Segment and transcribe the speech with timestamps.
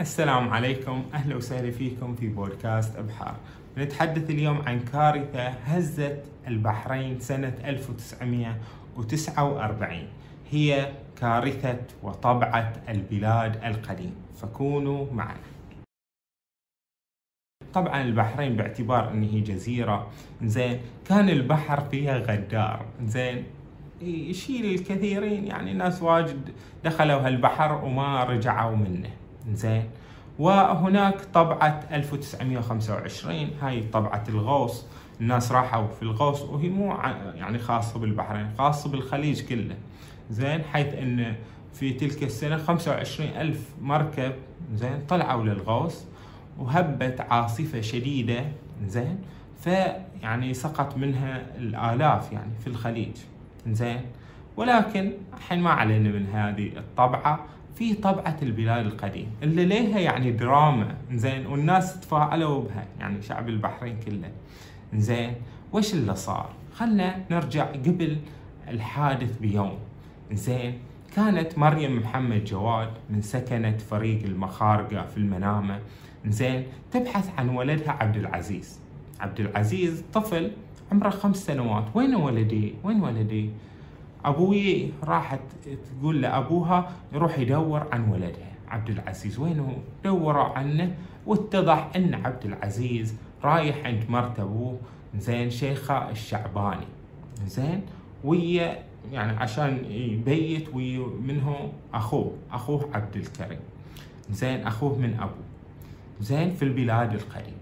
[0.00, 1.04] السلام عليكم.
[1.14, 3.36] أهلا وسهلا فيكم في بودكاست أبحار.
[3.78, 10.08] نتحدث اليوم عن كارثة هزت البحرين سنة 1949
[10.50, 14.14] هي كارثة وطبعة البلاد القديم.
[14.36, 15.40] فكونوا معنا.
[17.74, 20.10] طبعا البحرين باعتبار أن هي جزيرة.
[20.42, 22.86] زين كان البحر فيها غدار.
[23.04, 23.44] زين
[24.02, 26.50] يشيل الكثيرين يعني ناس واجد
[26.84, 29.10] دخلوا هالبحر وما رجعوا منه.
[29.52, 29.84] زين.
[30.38, 34.86] وهناك طبعة 1925 هاي طبعة الغوص.
[35.20, 36.94] الناس راحوا في الغوص وهي مو
[37.34, 39.76] يعني خاصة بالبحرين خاصة بالخليج كله.
[40.30, 41.34] زين حيث إن
[41.74, 44.32] في تلك السنة 25 ألف مركب
[44.74, 46.04] زين طلعوا للغوص
[46.58, 48.44] وهبت عاصفة شديدة
[48.86, 49.18] زين
[49.60, 53.16] فيعني سقط منها الآلاف يعني في الخليج
[53.68, 54.00] زين.
[54.56, 57.44] ولكن الحين ما علينا من هذه الطبعة.
[57.80, 63.96] في طبعة البلاد القديم اللي ليها يعني دراما زين والناس تفاعلوا بها يعني شعب البحرين
[64.06, 64.30] كله.
[64.94, 65.34] زين
[65.72, 68.16] وش اللي صار؟ خلنا نرجع قبل
[68.68, 69.78] الحادث بيوم.
[70.32, 70.78] زين
[71.16, 75.78] كانت مريم محمد جواد من سكنة فريق المخارقة في المنامة.
[76.26, 78.80] زين تبحث عن ولدها عبد العزيز.
[79.20, 80.50] عبد العزيز طفل
[80.92, 81.84] عمره خمس سنوات.
[81.94, 83.50] وين ولدي؟ وين ولدي؟
[84.24, 85.40] أبوي راحت
[86.00, 89.72] تقول لأبوها يروح يدور عن ولدها عبد العزيز وين هو
[90.04, 90.94] دوروا عنه.
[91.26, 94.78] واتضح إن عبد العزيز رايح عند مرت أبوه.
[95.18, 96.86] زين شيخة الشعباني.
[97.46, 97.82] زين
[98.24, 98.78] ويا
[99.12, 102.32] يعني عشان يبيت ويا منه أخوه.
[102.52, 103.60] أخوه عبد الكريم.
[104.30, 105.44] زين أخوه من أبوه.
[106.20, 107.54] زين في البلاد القديم.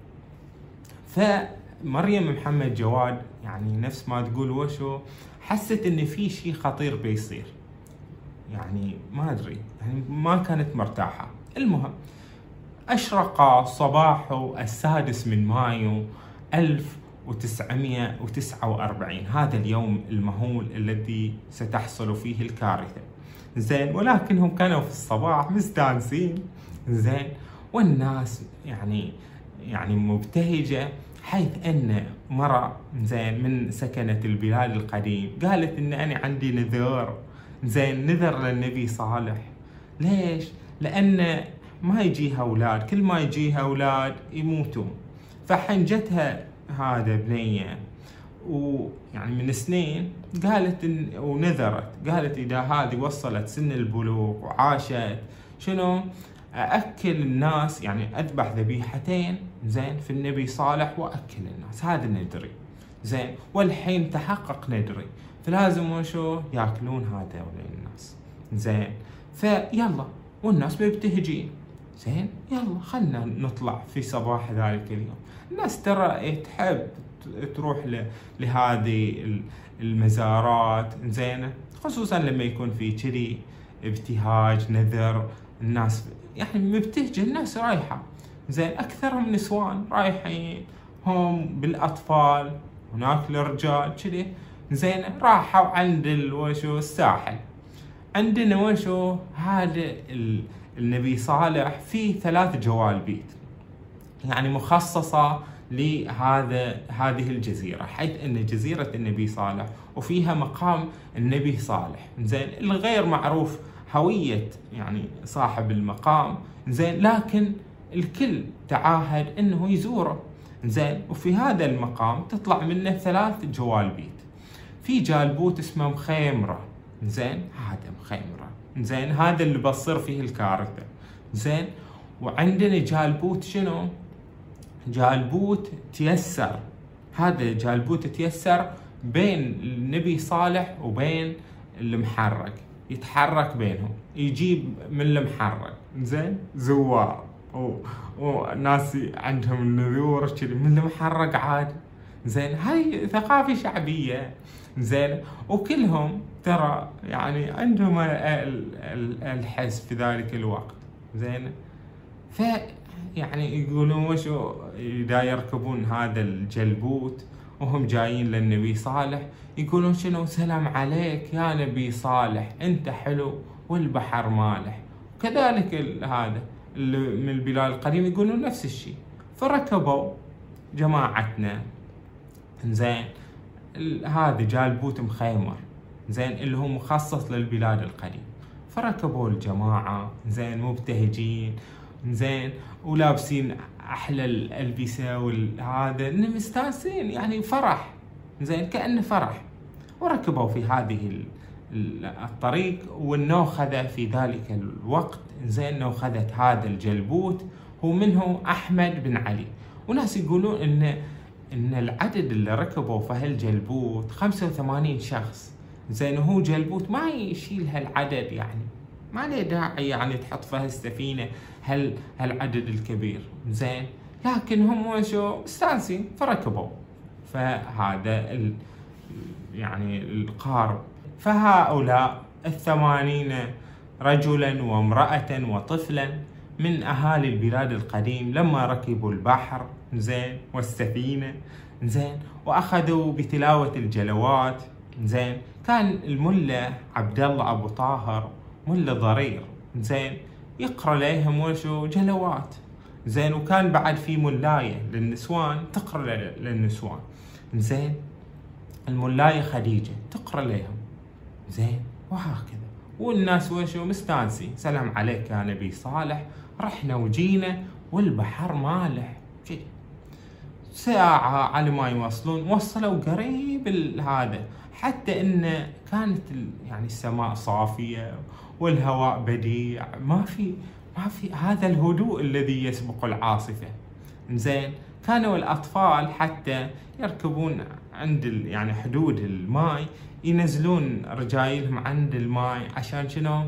[1.07, 4.99] فمريم محمد جواد يعني نفس ما تقول وشو؟
[5.49, 7.45] حست إن في شيء خطير بيصير.
[8.53, 11.29] يعني ما أدري يعني ما كانت مرتاحة.
[11.57, 11.93] المهم
[12.89, 16.05] أشرق صباح السادس من مايو
[16.55, 23.01] 1949 هذا اليوم المهول الذي ستحصل فيه الكارثة.
[23.57, 26.35] زين ولكنهم كانوا في الصباح مستانسين.
[26.89, 27.29] زين
[27.73, 29.13] والناس يعني
[29.67, 30.89] يعني مبتهجة
[31.23, 35.31] حيث أن مرة زين من سكنة البلاد القديم.
[35.43, 37.15] قالت إن أنا عندي نذر.
[37.65, 39.37] زين نذر للنبي صالح.
[40.01, 40.45] ليش؟
[40.81, 41.45] لأن
[41.83, 42.83] ما يجيها أولاد.
[42.83, 44.91] كل ما يجيها أولاد يموتون
[45.47, 46.45] فحنجتها
[46.79, 47.79] هذا بنية
[48.49, 50.13] ويعني من سنين
[50.45, 52.09] قالت إن ونذرت.
[52.09, 55.19] قالت إذا هذه وصلت سن البلوغ وعاشت
[55.59, 56.01] شنو؟
[56.59, 59.37] اكل الناس يعني أذبح ذبيحتين
[59.67, 61.85] زين في النبي صالح وأكل الناس.
[61.85, 62.51] هذا ندري.
[63.05, 65.07] زين والحين تحقق ندري.
[65.47, 68.17] فلازم وشو يأكلون هذول الناس.
[68.53, 68.91] زين
[69.35, 70.05] فيلا
[70.43, 71.51] والناس مبتهجين.
[71.99, 75.17] زين يلا خلنا نطلع في صباح ذلك اليوم.
[75.51, 76.87] الناس ترى تحب
[77.55, 77.79] تروح
[78.41, 79.25] لهذه
[79.81, 80.95] المزارات.
[81.07, 81.53] زينة
[81.85, 83.39] خصوصا لما يكون في كذي
[83.85, 85.29] ابتهاج نذر.
[85.63, 88.03] الناس يعني مبتهجة الناس رايحة.
[88.49, 90.65] زين أكثرهم نسوان رايحين.
[91.07, 92.53] هم بالأطفال
[92.95, 94.27] هناك الرجال كذي.
[94.73, 97.37] زين راحوا عند وشو الساحل.
[98.17, 99.93] عندنا وشو؟ هذا
[100.79, 103.33] النبي صالح في ثلاث جوال بيت.
[104.25, 105.41] يعني مخصصة
[105.71, 109.67] لهذا هذه الجزيرة حيث أن جزيرة النبي صالح
[109.97, 112.07] وفيها مقام النبي صالح.
[112.23, 113.59] زين الغير معروف
[113.93, 116.39] هوية يعني صاحب المقام.
[116.69, 117.53] زين لكن
[117.95, 120.23] الكل تعاهد إنه يزوره.
[120.65, 124.19] زين وفي هذا المقام تطلع منه ثلاث جوال بيت.
[124.83, 126.61] في جالبوت اسمه مخيمرة.
[127.03, 128.49] زين هذا مخيمرة.
[128.81, 130.83] زين هذا اللي بصير فيه الكارثة.
[131.35, 131.67] زين
[132.23, 133.89] وعندنا جالبوت شنو؟
[134.89, 136.59] جالبوت تيسر.
[137.17, 138.71] هذا جالبوت تيسر
[139.05, 141.35] بين النبي صالح وبين
[141.81, 142.53] المحرق
[142.91, 145.75] يتحرك بينهم يجيب من المحرق.
[146.03, 147.25] زين؟ زوار.
[148.19, 150.55] وناس عندهم النذور كذي.
[150.55, 151.73] من المحرق عاد
[152.27, 154.35] زين؟ هاي ثقافة شعبية.
[154.79, 157.99] زين؟ وكلهم ترى يعني عندهم
[159.23, 160.75] الحس في ذلك الوقت.
[161.15, 161.51] زين؟
[162.31, 162.43] ف
[163.17, 167.25] يعني يقولون وشو اذا يركبون هذا الجلبوت؟
[167.61, 169.23] وهم جايين للنبي صالح
[169.59, 173.39] يقولون شنو؟ سلام عليك يا نبي صالح أنت حلو
[173.69, 174.79] والبحر مالح.
[175.23, 176.43] كذلك هذا
[176.77, 178.97] اللي من البلاد القديمة يقولون نفس الشيء.
[179.37, 180.13] فركبوا
[180.75, 181.61] جماعتنا.
[182.65, 183.05] زين
[184.05, 185.57] هذا جالبوت مخيمر.
[186.11, 188.23] زين اللي هو مخصص للبلاد القديم
[188.71, 190.11] فركبوا الجماعة.
[190.29, 191.57] زين مبتهجين.
[192.11, 192.51] زين
[192.85, 193.57] ولابسين
[193.89, 195.31] أحلى الالبسه
[196.09, 197.95] انهم مستانسين يعني فرح.
[198.43, 199.43] زين كانه فرح.
[200.01, 201.23] وركبوا في هذه
[202.05, 205.21] الطريق والنوخذة في ذلك الوقت.
[205.47, 207.45] زين نوخذت هذا الجلبوت.
[207.85, 209.47] هو منه أحمد بن علي.
[209.89, 210.83] وناس يقولون إن
[211.53, 215.53] إن العدد اللي ركبوا في هالجلبوت 85 شخص.
[215.91, 218.78] زين هو جلبوت ما يشيل هالعدد يعني.
[219.13, 221.27] ما له داعي يعني تحط في هالسفينة
[221.65, 223.21] هال هالعدد الكبير؟
[223.51, 223.87] زين.
[224.25, 226.67] لكن هم شو؟ مستانسين فركبوا.
[227.33, 228.53] فهذا ال
[229.55, 230.81] يعني القارب.
[231.19, 233.35] فهؤلاء الثمانين
[234.03, 236.09] رجلا وامرأة وطفلا
[236.59, 241.35] من أهالي البلاد القديم لما ركبوا البحر زين والسفينة
[241.83, 244.63] زين وأخذوا بتلاوة الجلوات
[245.05, 245.37] زين.
[245.67, 248.31] كان الملا عبد الله أبو طاهر
[248.69, 249.43] ملا ضرير.
[249.81, 250.19] زين
[250.61, 252.55] يقرأ لهم وشو جلوات.
[253.07, 257.01] زين وكان بعد في ملاية للنسوان تقرأ للنسوان.
[257.55, 257.95] زين
[258.89, 260.77] الملاية خديجة تقرأ لهم.
[261.51, 261.81] زين
[262.11, 262.69] وهكذا.
[263.01, 266.27] والناس وشو مستانسين سلام عليك يا نبي صالح
[266.61, 267.63] رحنا وجينا
[267.93, 269.17] والبحر مالح.
[270.73, 273.69] ساعة على ما يوصلون وصلوا قريب
[274.01, 274.45] هذا.
[274.73, 276.23] حتى إن كانت
[276.67, 278.15] يعني السماء صافية
[278.61, 279.87] والهواء بديع.
[279.99, 280.55] ما في
[280.99, 283.67] ما في هذا الهدوء الذي يسبق العاصفة.
[284.31, 284.73] زين
[285.07, 286.71] كانوا الأطفال حتى
[287.01, 287.65] يركبون
[287.95, 289.87] عند يعني حدود الماء
[290.25, 293.43] ينزلون رجايلهم عند الماء عشان شنو؟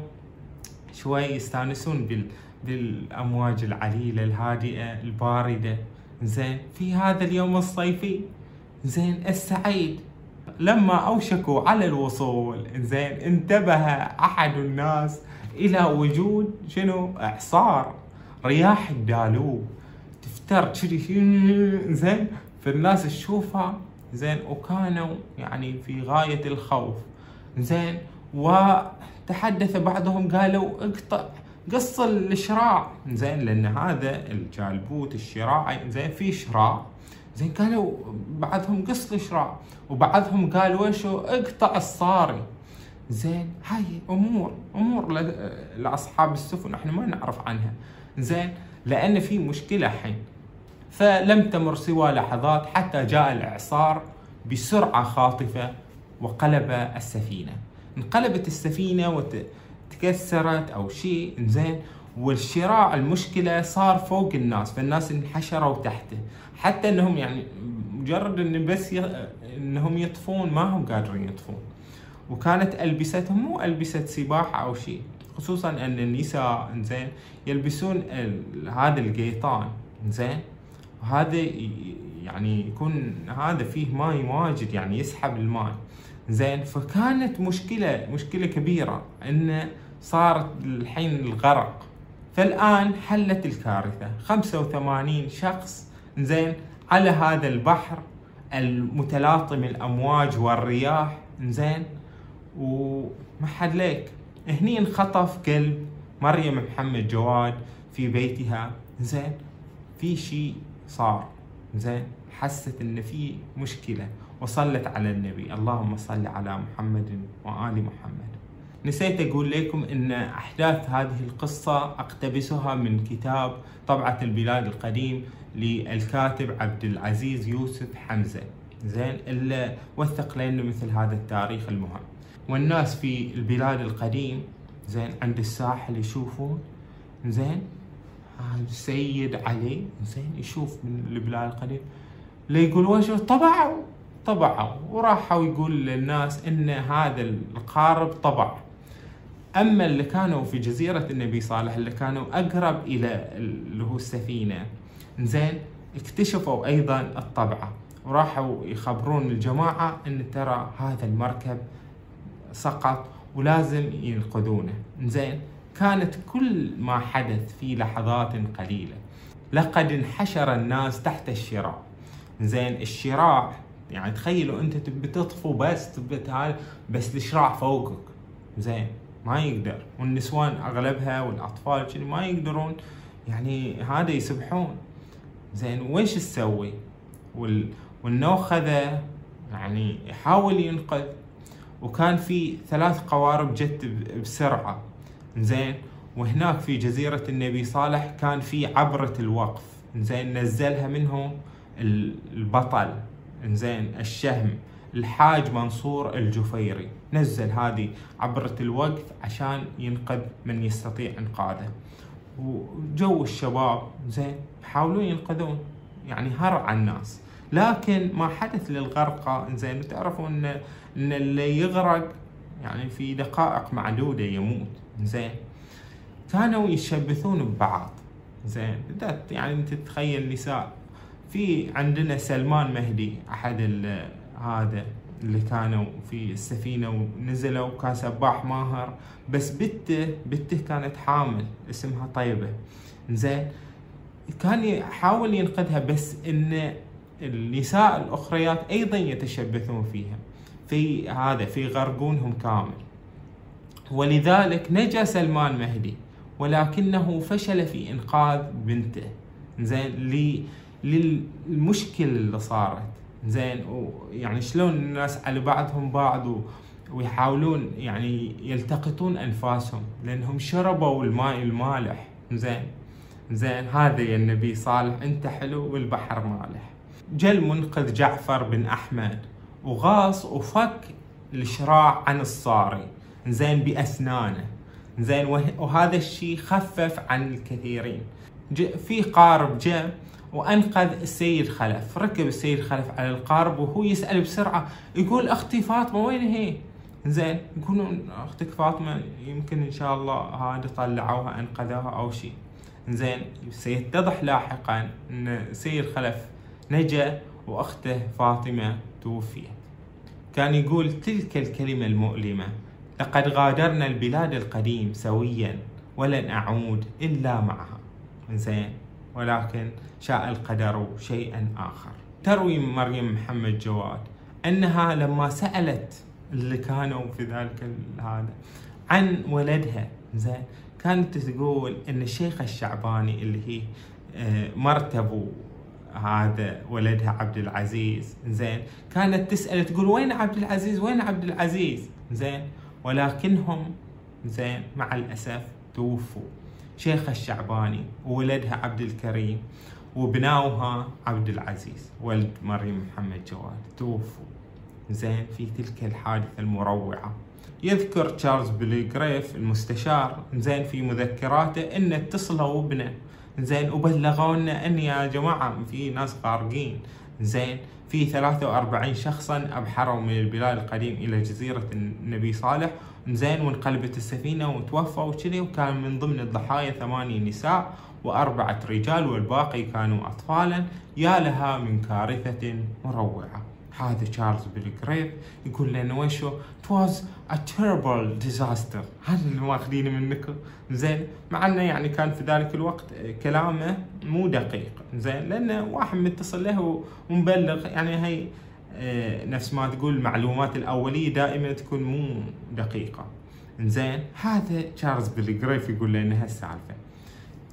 [0.93, 2.27] شوي يستانسون بال
[2.65, 5.77] بالأمواج العليلة الهادئة الباردة.
[6.23, 8.21] زين في هذا اليوم الصيفي.
[8.85, 10.01] زين السعيد
[10.59, 15.21] لما أوشكوا على الوصول زين انتبه أحد الناس
[15.55, 17.95] إلى وجود شنو؟ إعصار
[18.45, 19.67] رياح الدالوب
[20.23, 22.27] تفتر كذي زين
[22.65, 23.79] فالناس تشوفها
[24.15, 26.95] زين وكانوا يعني في غاية الخوف.
[27.59, 27.99] زين
[28.35, 31.25] وتحدث بعضهم قالوا اقطع
[31.73, 36.87] قص الشراع زين لأن هذا الجالبوت الشراعي زين في شراع
[37.41, 37.93] زين قالوا
[38.39, 39.57] بعضهم قص الشراع
[39.91, 42.43] وبعضهم قال وشو؟ اقطع الصاري.
[43.11, 45.13] زين هاي أمور أمور
[45.77, 47.73] لأصحاب السفن إحنا ما نعرف عنها.
[48.19, 48.55] زين
[48.87, 50.17] لأن في مشكلة الحين
[50.91, 54.03] فلم تمر سوى لحظات حتى جاء الإعصار
[54.51, 55.73] بسرعة خاطفة
[56.21, 57.53] وقلب السفينة.
[57.97, 61.81] انقلبت السفينة وتكسرت أو شيء زين
[62.19, 66.19] والشراع المشكلة صار فوق الناس فالناس انحشروا تحته.
[66.61, 67.43] حتى إنهم يعني
[67.93, 69.29] مجرد إن بس ي...
[69.57, 71.59] إنهم يطفون ما هم قادرين يطفون.
[72.31, 75.03] وكانت ألبستهم مو ألبسة سباحة أو شيء
[75.37, 77.09] خصوصا إن النساء زين
[77.47, 78.43] يلبسون ال...
[78.69, 79.69] هذا القيطان
[80.09, 80.41] زين
[81.03, 81.37] وهذا
[82.23, 85.75] يعني يكون هذا فيه ماي واجد يعني يسحب الماء
[86.29, 89.69] زين فكانت مشكلة مشكلة كبيرة انه
[90.03, 91.87] صارت الحين الغرق.
[92.37, 94.11] فالآن حلت الكارثة.
[94.25, 96.55] 85 شخص زين
[96.91, 97.99] على هذا البحر
[98.55, 101.85] المتلاطم الأمواج والرياح زين.
[102.59, 104.11] وما حد ليك.
[104.49, 105.87] هني انخطف قلب
[106.23, 107.55] مريم محمد جواد
[107.93, 108.71] في بيتها
[109.01, 109.33] زين.
[109.99, 110.55] في شيء
[110.89, 111.29] صار
[111.75, 112.05] زين.
[112.31, 114.09] حست إن في مشكلة
[114.41, 115.55] وصلت على النبي.
[115.55, 118.40] اللهم صل على محمد وآل محمد.
[118.85, 123.57] نسيت أقول لكم إن أحداث هذه القصة أقتبسها من كتاب
[123.89, 125.25] طبعة البلاد القديم
[125.57, 128.41] للكاتب عبد العزيز يوسف حمزة.
[128.85, 132.01] زين إلا وثق لنا مثل هذا التاريخ المهم.
[132.49, 134.43] والناس في البلاد القديم
[134.89, 136.61] زين عند الساحل يشوفون
[137.27, 137.63] زين
[138.69, 141.81] السيد علي زين يشوف من البلاد القديم.
[142.49, 143.83] لا يقول وش طبعوا
[144.27, 144.73] طبعوا.
[144.91, 148.57] وراحوا يقول للناس إن هذا القارب طبع.
[149.57, 154.67] أما اللي كانوا في جزيرة النبي صالح اللي كانوا أقرب إلى اللي هو السفينة
[155.21, 155.59] زين
[155.97, 157.73] اكتشفوا أيضا الطبعة.
[158.07, 161.59] وراحوا يخبرون الجماعة إن ترى هذا المركب
[162.53, 164.73] سقط ولازم ينقذونه.
[165.03, 165.41] زين
[165.79, 168.97] كانت كل ما حدث في لحظات قليلة.
[169.53, 171.79] لقد انحشر الناس تحت الشراع
[172.41, 173.53] زين الشراع
[173.91, 176.21] يعني تخيلوا أنت تبي تطفو بس تبي
[176.91, 177.99] بس الشراع فوقك.
[178.59, 178.87] زين
[179.31, 179.83] ما يقدر.
[179.99, 182.77] والنسوان أغلبها والأطفال ما يقدرون
[183.29, 184.77] يعني هذا يسبحون.
[185.55, 186.73] زين ويش تسوي
[187.35, 187.69] وال...
[188.05, 189.03] والنوخذة
[189.53, 191.05] يعني يحاول ينقذ.
[191.83, 193.85] وكان في ثلاث قوارب جت
[194.23, 194.83] بسرعة.
[195.39, 195.75] زين
[196.17, 199.63] وهناك في جزيرة النبي صالح كان في عبرة الوقف.
[199.97, 201.33] زين نزلها منهم
[202.33, 202.95] البطل.
[203.47, 204.51] زين الشهم.
[204.95, 206.89] الحاج منصور الجفيري.
[207.13, 207.89] نزل هذه
[208.21, 211.71] عبرة الوقف عشان ينقذ من يستطيع إنقاذه.
[212.39, 215.59] وجو الشباب زين يحاولون ينقذون.
[216.09, 217.21] يعني هرع الناس.
[217.53, 220.45] لكن ما حدث للغرقى زين تعرفوا إن
[220.97, 222.13] إن اللي يغرق
[222.63, 224.69] يعني في دقائق معدودة يموت.
[225.03, 225.31] زين.
[226.33, 227.91] كانوا يشبثون ببعض.
[228.47, 228.83] زين.
[229.31, 230.73] يعني أنت تتخيل نساء
[231.33, 233.61] في عندنا سلمان مهدي أحد
[234.41, 234.85] هذا
[235.23, 238.95] اللي كانوا في السفينة ونزلوا كان سباح ماهر.
[239.31, 242.49] بس بنته بنته كانت حامل اسمها طيبة.
[243.11, 243.49] زين
[244.41, 246.73] كان يحاول ينقذها بس إن
[247.23, 250.19] النساء الأخريات أيضا يتشبثون فيها.
[250.69, 252.81] في هذا في غرقونهم كامل.
[253.91, 255.95] ولذلك نجا سلمان مهدي
[256.39, 259.07] ولكنه فشل في إنقاذ بنته.
[259.61, 259.91] زين
[260.85, 262.83] للمشكلة اللي صارت.
[263.27, 266.27] زين ويعني شلون الناس على بعضهم بعض
[266.93, 272.07] ويحاولون يعني يلتقطون أنفاسهم لأنهم شربوا الماء المالح.
[272.33, 272.63] زين
[273.33, 276.71] زين هذا يا النبي صالح أنت حلو والبحر مالح.
[277.17, 279.19] جل منقذ جعفر بن أحمد
[279.65, 280.81] وغاص وفك
[281.35, 282.87] الشراع عن الصاري.
[283.27, 284.47] زين بأسنانه.
[284.99, 285.27] زين
[285.59, 288.01] وهذا الشيء خفف عن الكثيرين.
[288.87, 289.95] في قارب جاء
[290.33, 291.99] وأنقذ السيد خلف.
[291.99, 294.69] ركب السيد خلف على القارب وهو يسأل بسرعة.
[294.97, 296.57] يقول أختي فاطمة وين هي؟
[297.07, 302.33] زين يقولون أختك فاطمة يمكن إن شاء الله هذا طلعوها أنقذوها أو شيء.
[302.89, 303.19] زين
[303.51, 306.17] سيتضح لاحقا إن سيد خلف
[306.71, 309.45] نجا وأخته فاطمة توفيت.
[310.35, 312.47] كان يقول تلك الكلمة المؤلمة
[313.01, 315.59] لقد غادرنا البلاد القديم سويا
[315.97, 317.79] ولن أعود إلا معها.
[318.33, 318.71] زين
[319.21, 321.91] ولكن شاء القدر شيئا آخر.
[322.23, 324.01] تروي مريم محمد جواد
[324.45, 325.95] أنها لما سألت
[326.33, 328.29] اللي كانوا في ذلك هذا
[328.91, 330.43] عن ولدها زين
[330.79, 333.63] كانت تقول إن الشيخ الشعباني اللي هي
[334.17, 335.27] آه، مرتبو
[335.95, 338.63] هذا ولدها عبد العزيز زين
[338.95, 342.43] كانت تسأل تقول وين عبد العزيز؟ وين عبد العزيز؟ زين
[342.85, 343.75] ولكنهم
[344.25, 345.43] زين مع الأسف
[345.75, 346.23] توفوا.
[346.81, 349.39] شيخ الشعباني وولدها عبد الكريم
[349.97, 353.59] وبناوها عبد العزيز ولد مريم محمد جواد.
[353.77, 354.25] توفوا.
[354.91, 357.15] زين في تلك الحادثة المروعة.
[357.63, 360.23] يذكر تشارلز بليغريف المستشار.
[360.35, 362.93] زين في مذكراته إن اتصلوا بنا.
[363.39, 366.81] زين وبلغونا أن يا جماعة في ناس غارقين
[367.21, 367.59] زين
[367.89, 372.71] في 43 شخصا أبحروا من البلاد القديم إلى جزيرة النبي صالح.
[373.09, 380.07] زين وانقلبت السفينة وتوفوا وكذي وكان من ضمن الضحايا ثمانية نساء وأربعة رجال والباقي كانوا
[380.07, 380.65] أطفالا.
[380.97, 383.50] يا لها من كارثة مروعة.
[383.81, 385.13] هذا تشارلز بالجريف
[385.47, 386.31] يقول لنا وشو
[386.63, 386.93] it was
[387.31, 388.85] a terrible disaster.
[389.07, 390.35] هذا اللي ماخذينه منكم
[390.71, 392.85] زين مع إنه يعني كان في ذلك الوقت
[393.23, 394.73] كلامه مو دقيق.
[394.95, 397.67] زين لأنه واحد متصل له ومبلغ.
[397.67, 398.27] يعني هي
[398.75, 402.23] آه، نفس ما تقول المعلومات الأولية دائما تكون مو
[402.53, 403.07] دقيقة.
[403.61, 406.80] زين هذا تشارلز بالجريف يقول لنا هالسالفه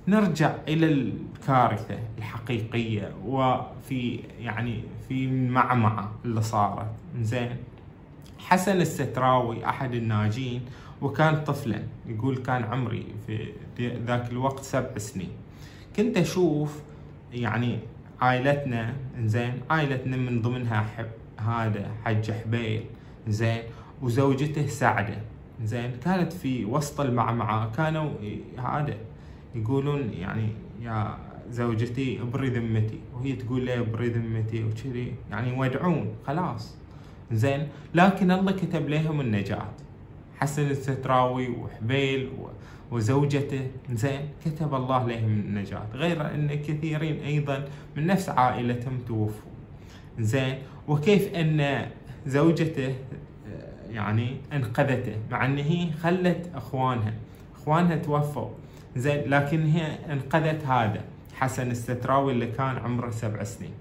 [0.08, 6.92] نرجع إلى الكارثة الحقيقية وفي يعني في المعمعه اللي صارت.
[7.22, 7.58] زين.
[8.40, 10.62] حسن الستراوي أحد الناجين
[11.02, 11.84] وكان طفلا.
[12.08, 15.30] يقول كان عمري في ذاك الوقت سبع سنين.
[15.96, 16.82] كنت أشوف
[17.34, 17.80] يعني
[18.22, 22.84] عائلتنا زين عائلتنا من ضمنها حب هذا حج حبيل
[23.28, 23.64] زين
[24.02, 25.18] وزوجته سعدة.
[25.64, 25.92] زين.
[26.04, 28.10] كانت في وسط المعمعة كانوا
[28.58, 28.98] هذا
[29.56, 30.50] يقولون يعني
[30.82, 31.18] يا
[31.52, 36.76] زوجتي ابري ذمتي وهي تقول لي ابري ذمتي وكذي يعني يودعون خلاص.
[37.32, 39.66] زين لكن الله كتب لهم النجاة.
[40.40, 42.30] حسن الستراوي وحبيل
[42.92, 45.86] وزوجته زين كتب الله لهم النجاة.
[45.94, 49.52] غير أن كثيرين أيضا من نفس عائلتهم توفوا.
[50.20, 51.88] زين وكيف أن
[52.28, 52.96] زوجته
[53.90, 57.14] يعني أنقذته مع أن هي خلت أخوانها.
[57.56, 58.50] أخوانها توفوا.
[58.96, 61.02] زين لكن هي انقذت هذا
[61.36, 63.74] حسن الستراوي اللي كان عمره سبع سنين.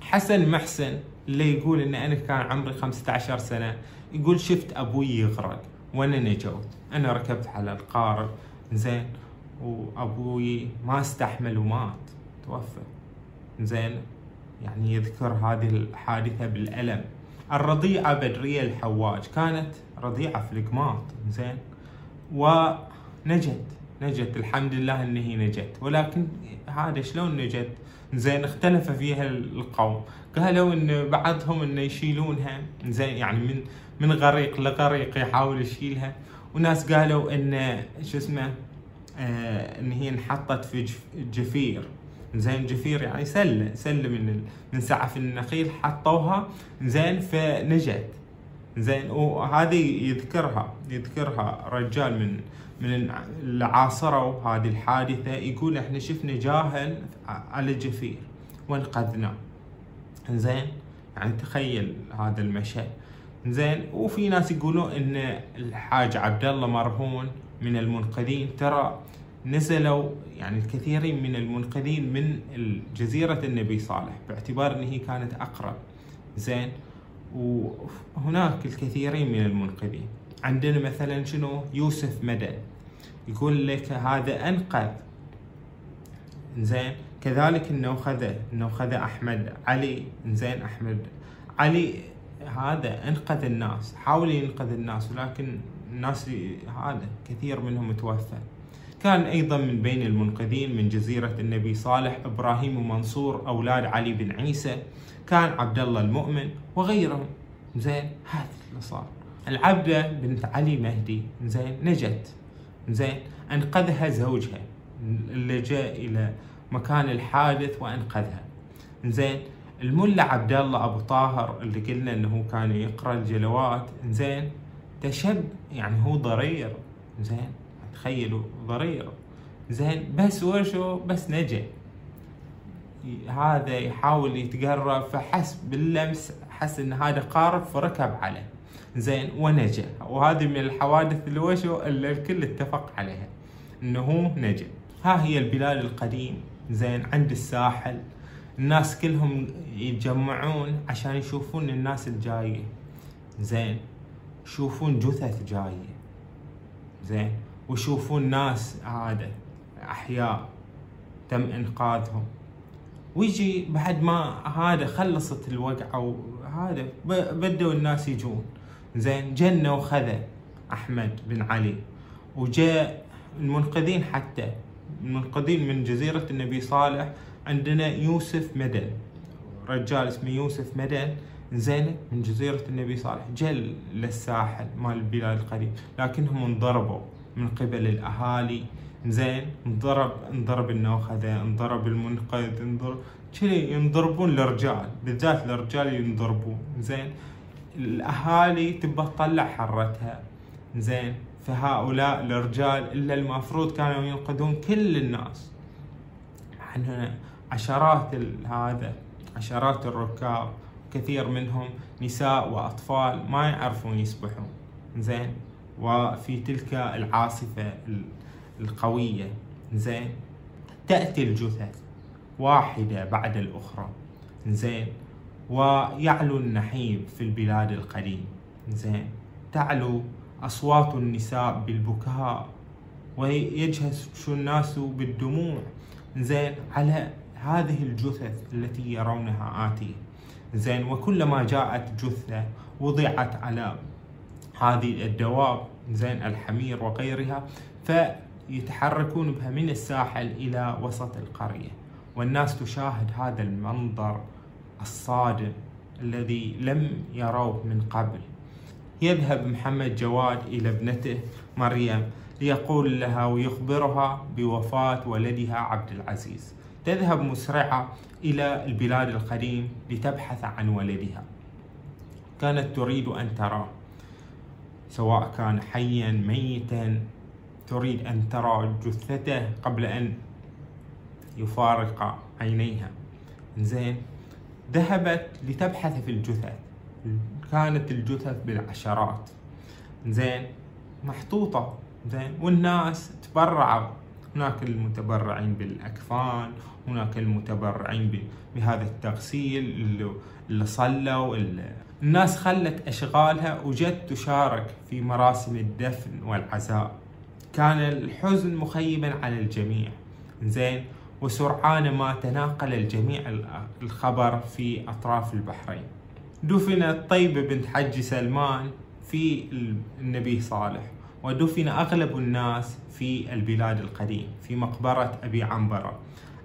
[0.00, 3.76] حسن محسن اللي يقول إن أنا كان عمري 15 سنة
[4.12, 5.62] يقول شفت أبوي يغرق
[5.94, 6.66] وأنا نجوت.
[6.92, 8.30] أنا ركبت على القارب
[8.72, 9.06] زين
[9.62, 11.92] وأبوي ما استحمل ومات.
[12.46, 12.80] توفى.
[13.60, 14.00] زين
[14.62, 17.04] يعني يذكر هذه الحادثة بالألم.
[17.52, 21.02] الرضيعه بدريه الحواج كانت رضيعة في القماط.
[21.30, 21.56] زين
[22.34, 23.64] ونجت.
[24.02, 25.76] نجت الحمد لله ان هي نجت.
[25.80, 26.26] ولكن
[26.66, 27.68] هذا شلون نجت؟
[28.14, 30.04] زين اختلف فيها القوم.
[30.36, 32.60] قالوا إن بعضهم إنه يشيلونها.
[32.86, 33.64] زين يعني من
[34.00, 36.14] من غريق لغريق يحاول يشيلها.
[36.54, 38.50] وناس قالوا إن شو اسمه
[39.18, 40.86] آه إن هي انحطت في
[41.32, 41.82] جفير.
[42.34, 46.48] زين جفير يعني سلة سلة من من سعف النخيل حطوها.
[46.82, 48.06] زين فنجت.
[48.78, 52.40] زين وهذه يذكرها يذكرها رجال من
[52.82, 53.10] من
[53.42, 58.18] اللي عاصروا هذه الحادثة يقول إحنا شفنا جاهل على جفير
[58.68, 59.34] وانقذناه
[60.30, 60.66] زين
[61.16, 62.88] يعني تخيل هذا المشهد.
[63.46, 67.26] زين وفي ناس يقولون إن الحاج عبد الله مرهون
[67.62, 68.48] من المنقذين.
[68.58, 68.98] ترى
[69.46, 72.40] نزلوا يعني الكثيرين من المنقذين من
[72.96, 75.74] جزيرة النبي صالح باعتبار إن هي كانت أقرب.
[76.36, 76.68] زين
[77.34, 80.06] وهناك الكثيرين من المنقذين.
[80.44, 82.54] عندنا مثلا شنو؟ يوسف مدن
[83.28, 84.88] يقول لك هذا أنقذ.
[86.58, 90.02] زين كذلك النوخذة النوخذة أحمد علي.
[90.26, 90.98] زين أحمد.
[91.58, 91.94] علي
[92.56, 95.58] هذا أنقذ الناس حاول ينقذ الناس ولكن
[95.92, 96.30] الناس
[96.82, 98.38] هذا كثير منهم توفى.
[99.02, 104.76] كان أيضا من بين المنقذين من جزيرة النبي صالح إبراهيم ومنصور أولاد علي بن عيسى.
[105.26, 107.26] كان عبد الله المؤمن وغيرهم.
[107.76, 109.06] زين هذا اللي صار.
[109.48, 111.22] العبدة بنت علي مهدي.
[111.44, 112.34] زين نجت.
[112.88, 113.20] زين
[113.52, 114.60] أنقذها زوجها
[115.30, 116.32] اللي جاء إلى
[116.72, 118.42] مكان الحادث وأنقذها.
[119.04, 119.40] زين
[119.82, 124.50] الملا عبد الله أبو طاهر اللي قلنا إنه كان يقرأ الجلوات زين
[125.00, 126.72] تشب يعني هو ضرير.
[127.20, 127.48] زين
[127.94, 129.08] تخيلوا ضرير.
[129.70, 131.62] زين بس وشو؟ بس نجا.
[133.28, 138.51] هذا يحاول يتقرب فحس باللمس حس إن هذا قارب فركب عليه.
[138.96, 143.26] زين ونجا وهذه من الحوادث اللي وشو؟ اللي الكل اتفق عليها
[143.82, 144.66] إنه هو نجا
[145.04, 148.00] ها هي البلاد القديم زين عند الساحل.
[148.58, 149.46] الناس كلهم
[149.76, 152.64] يتجمعون عشان يشوفون الناس الجاية.
[153.40, 153.78] زين
[154.46, 155.92] يشوفون جثث جاية.
[157.04, 157.30] زين
[157.68, 159.28] ويشوفون ناس عادة
[159.82, 160.48] أحياء
[161.30, 162.24] تم إنقاذهم.
[163.16, 166.88] ويجي بعد ما هذا خلصت الوقعة وهذا
[167.32, 168.44] بدوا الناس يجون.
[168.96, 170.18] زين جنة وخذا
[170.72, 171.74] أحمد بن علي.
[172.36, 173.04] وجاء
[173.40, 174.48] المنقذين حتى
[175.04, 177.12] المنقذين من جزيرة النبي صالح
[177.46, 178.90] عندنا يوسف مدن.
[179.68, 181.14] رجال اسمه يوسف مدن
[181.52, 183.24] زين من جزيرة النبي صالح.
[183.36, 187.00] جل للساحل مال البلاد القديم لكنهم انضربوا
[187.36, 188.64] من قبل الأهالي.
[189.06, 192.98] زين انضرب انضرب النوخذة انضرب المنقذ انضرب
[193.40, 196.58] كذي ينضربون الرجال بالذات الرجال ينضربون.
[196.80, 197.10] زين
[197.76, 200.22] الأهالي تبى تطلع حرتها.
[200.76, 201.14] زين
[201.46, 205.52] فهؤلاء الرجال إلا المفروض كانوا ينقذون كل الناس.
[206.60, 207.14] إحنا
[207.52, 208.92] عشرات هذا
[209.36, 210.48] عشرات الركاب
[210.94, 211.68] كثير منهم
[212.02, 214.48] نساء وأطفال ما يعرفون يسبحون.
[214.98, 215.34] زين
[215.80, 217.72] وفي تلك العاصفة
[218.60, 219.32] القوية.
[219.74, 220.10] زين
[220.88, 221.78] تأتي الجثث
[222.38, 223.88] واحدة بعد الأخرى.
[224.46, 224.86] زين
[225.52, 228.24] ويعلو النحيب في البلاد القديم.
[228.68, 229.06] زين.
[229.52, 230.02] تعلو
[230.42, 232.48] أصوات النساء بالبكاء
[233.16, 235.58] ويجهش الناس بالدموع.
[236.16, 236.54] زين.
[236.72, 239.94] على هذه الجثث التي يرونها آتية
[240.54, 240.84] زين.
[240.84, 242.44] وكلما جاءت جثة
[242.80, 243.76] وضعت على
[244.60, 245.60] هذه الدواب
[245.92, 247.44] زين الحمير وغيرها
[247.84, 251.70] فيتحركون بها من الساحل إلى وسط القرية.
[252.16, 254.20] والناس تشاهد هذا المنظر
[254.82, 255.52] الصادم
[256.00, 258.20] الذي لم يروه من قبل.
[259.02, 261.20] يذهب محمد جواد إلى ابنته
[261.56, 266.54] مريم ليقول لها ويخبرها بوفاة ولدها عبد العزيز.
[266.84, 267.88] تذهب مسرعة
[268.24, 271.22] إلى البلاد القديم لتبحث عن ولدها.
[272.40, 273.66] كانت تريد أن تراه
[274.90, 277.00] سواء كان حيا ميتا.
[277.66, 280.14] تريد أن ترى جثته قبل أن
[281.36, 282.90] يفارق عينيها.
[283.58, 283.96] زين
[284.72, 286.52] ذهبت لتبحث في الجثث.
[287.52, 289.30] كانت الجثث بالعشرات.
[290.06, 290.46] زين
[291.04, 291.78] محطوطة.
[292.10, 293.88] زين والناس تبرعوا.
[294.36, 296.50] هناك المتبرعين بالأكفان
[296.88, 298.22] هناك المتبرعين
[298.54, 301.36] بهذا التغسيل اللي, صلوا.
[302.02, 306.94] الناس خلت أشغالها وجت تشارك في مراسم الدفن والعزاء.
[307.52, 309.90] كان الحزن مخيبا على الجميع.
[310.42, 310.84] زين
[311.22, 313.22] وسرعان ما تناقل الجميع
[313.82, 315.82] الخبر في أطراف البحرين.
[316.42, 318.70] دفنت طيبه بنت حج سلمان
[319.02, 319.44] في
[320.00, 320.82] النبي صالح
[321.22, 325.98] ودفن أغلب الناس في البلاد القديم في مقبرة أبي عنبرة.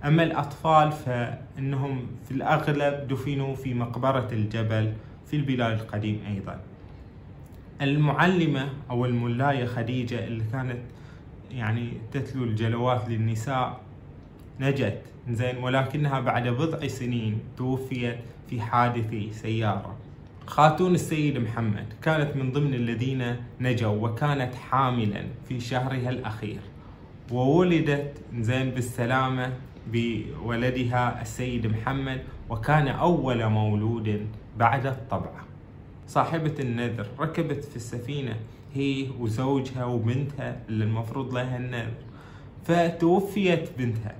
[0.06, 4.94] أما الأطفال فإنهم في الأغلب دفنوا في مقبرة الجبل
[5.26, 6.60] في البلاد القديم أيضا.
[7.82, 10.80] المعلمة أو الملاية خديجة اللي كانت
[11.52, 13.87] يعني تتلو الجلوات للنساء
[14.60, 15.02] نجت.
[15.30, 18.18] زين ولكنها بعد بضع سنين توفيت
[18.50, 19.96] في حادث سيارة.
[20.46, 26.60] خاتون السيد محمد كانت من ضمن الذين نجوا وكانت حاملا في شهرها الأخير.
[27.32, 29.54] وولدت زين بالسلامة
[29.94, 35.46] بولدها السيد محمد وكان أول مولود بعد الطبعة
[36.08, 38.36] صاحبة النذر ركبت في السفينة
[38.74, 42.04] هي وزوجها وبنتها اللي المفروض لها النذر.
[42.64, 44.16] فتوفيت بنتها.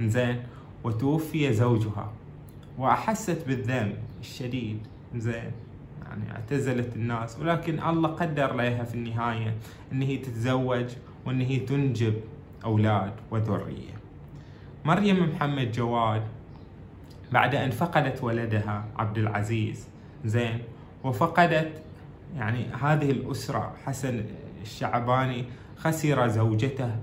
[0.00, 0.42] زين
[0.84, 2.12] وتوفي زوجها.
[2.78, 4.78] وأحست بالذنب الشديد
[5.16, 5.52] زين.
[6.06, 9.54] يعني اعتزلت الناس ولكن الله قدر لها في النهاية
[9.92, 10.86] إن هي تتزوج
[11.26, 12.14] وإن هي تنجب
[12.64, 13.96] أولاد وذرية.
[14.84, 16.22] مريم محمد جواد
[17.32, 19.88] بعد أن فقدت ولدها عبد العزيز
[20.24, 20.58] زين.
[21.04, 21.82] وفقدت
[22.36, 24.24] يعني هذه الأسرة حسن
[24.62, 25.44] الشعباني
[25.76, 26.96] خسر زوجته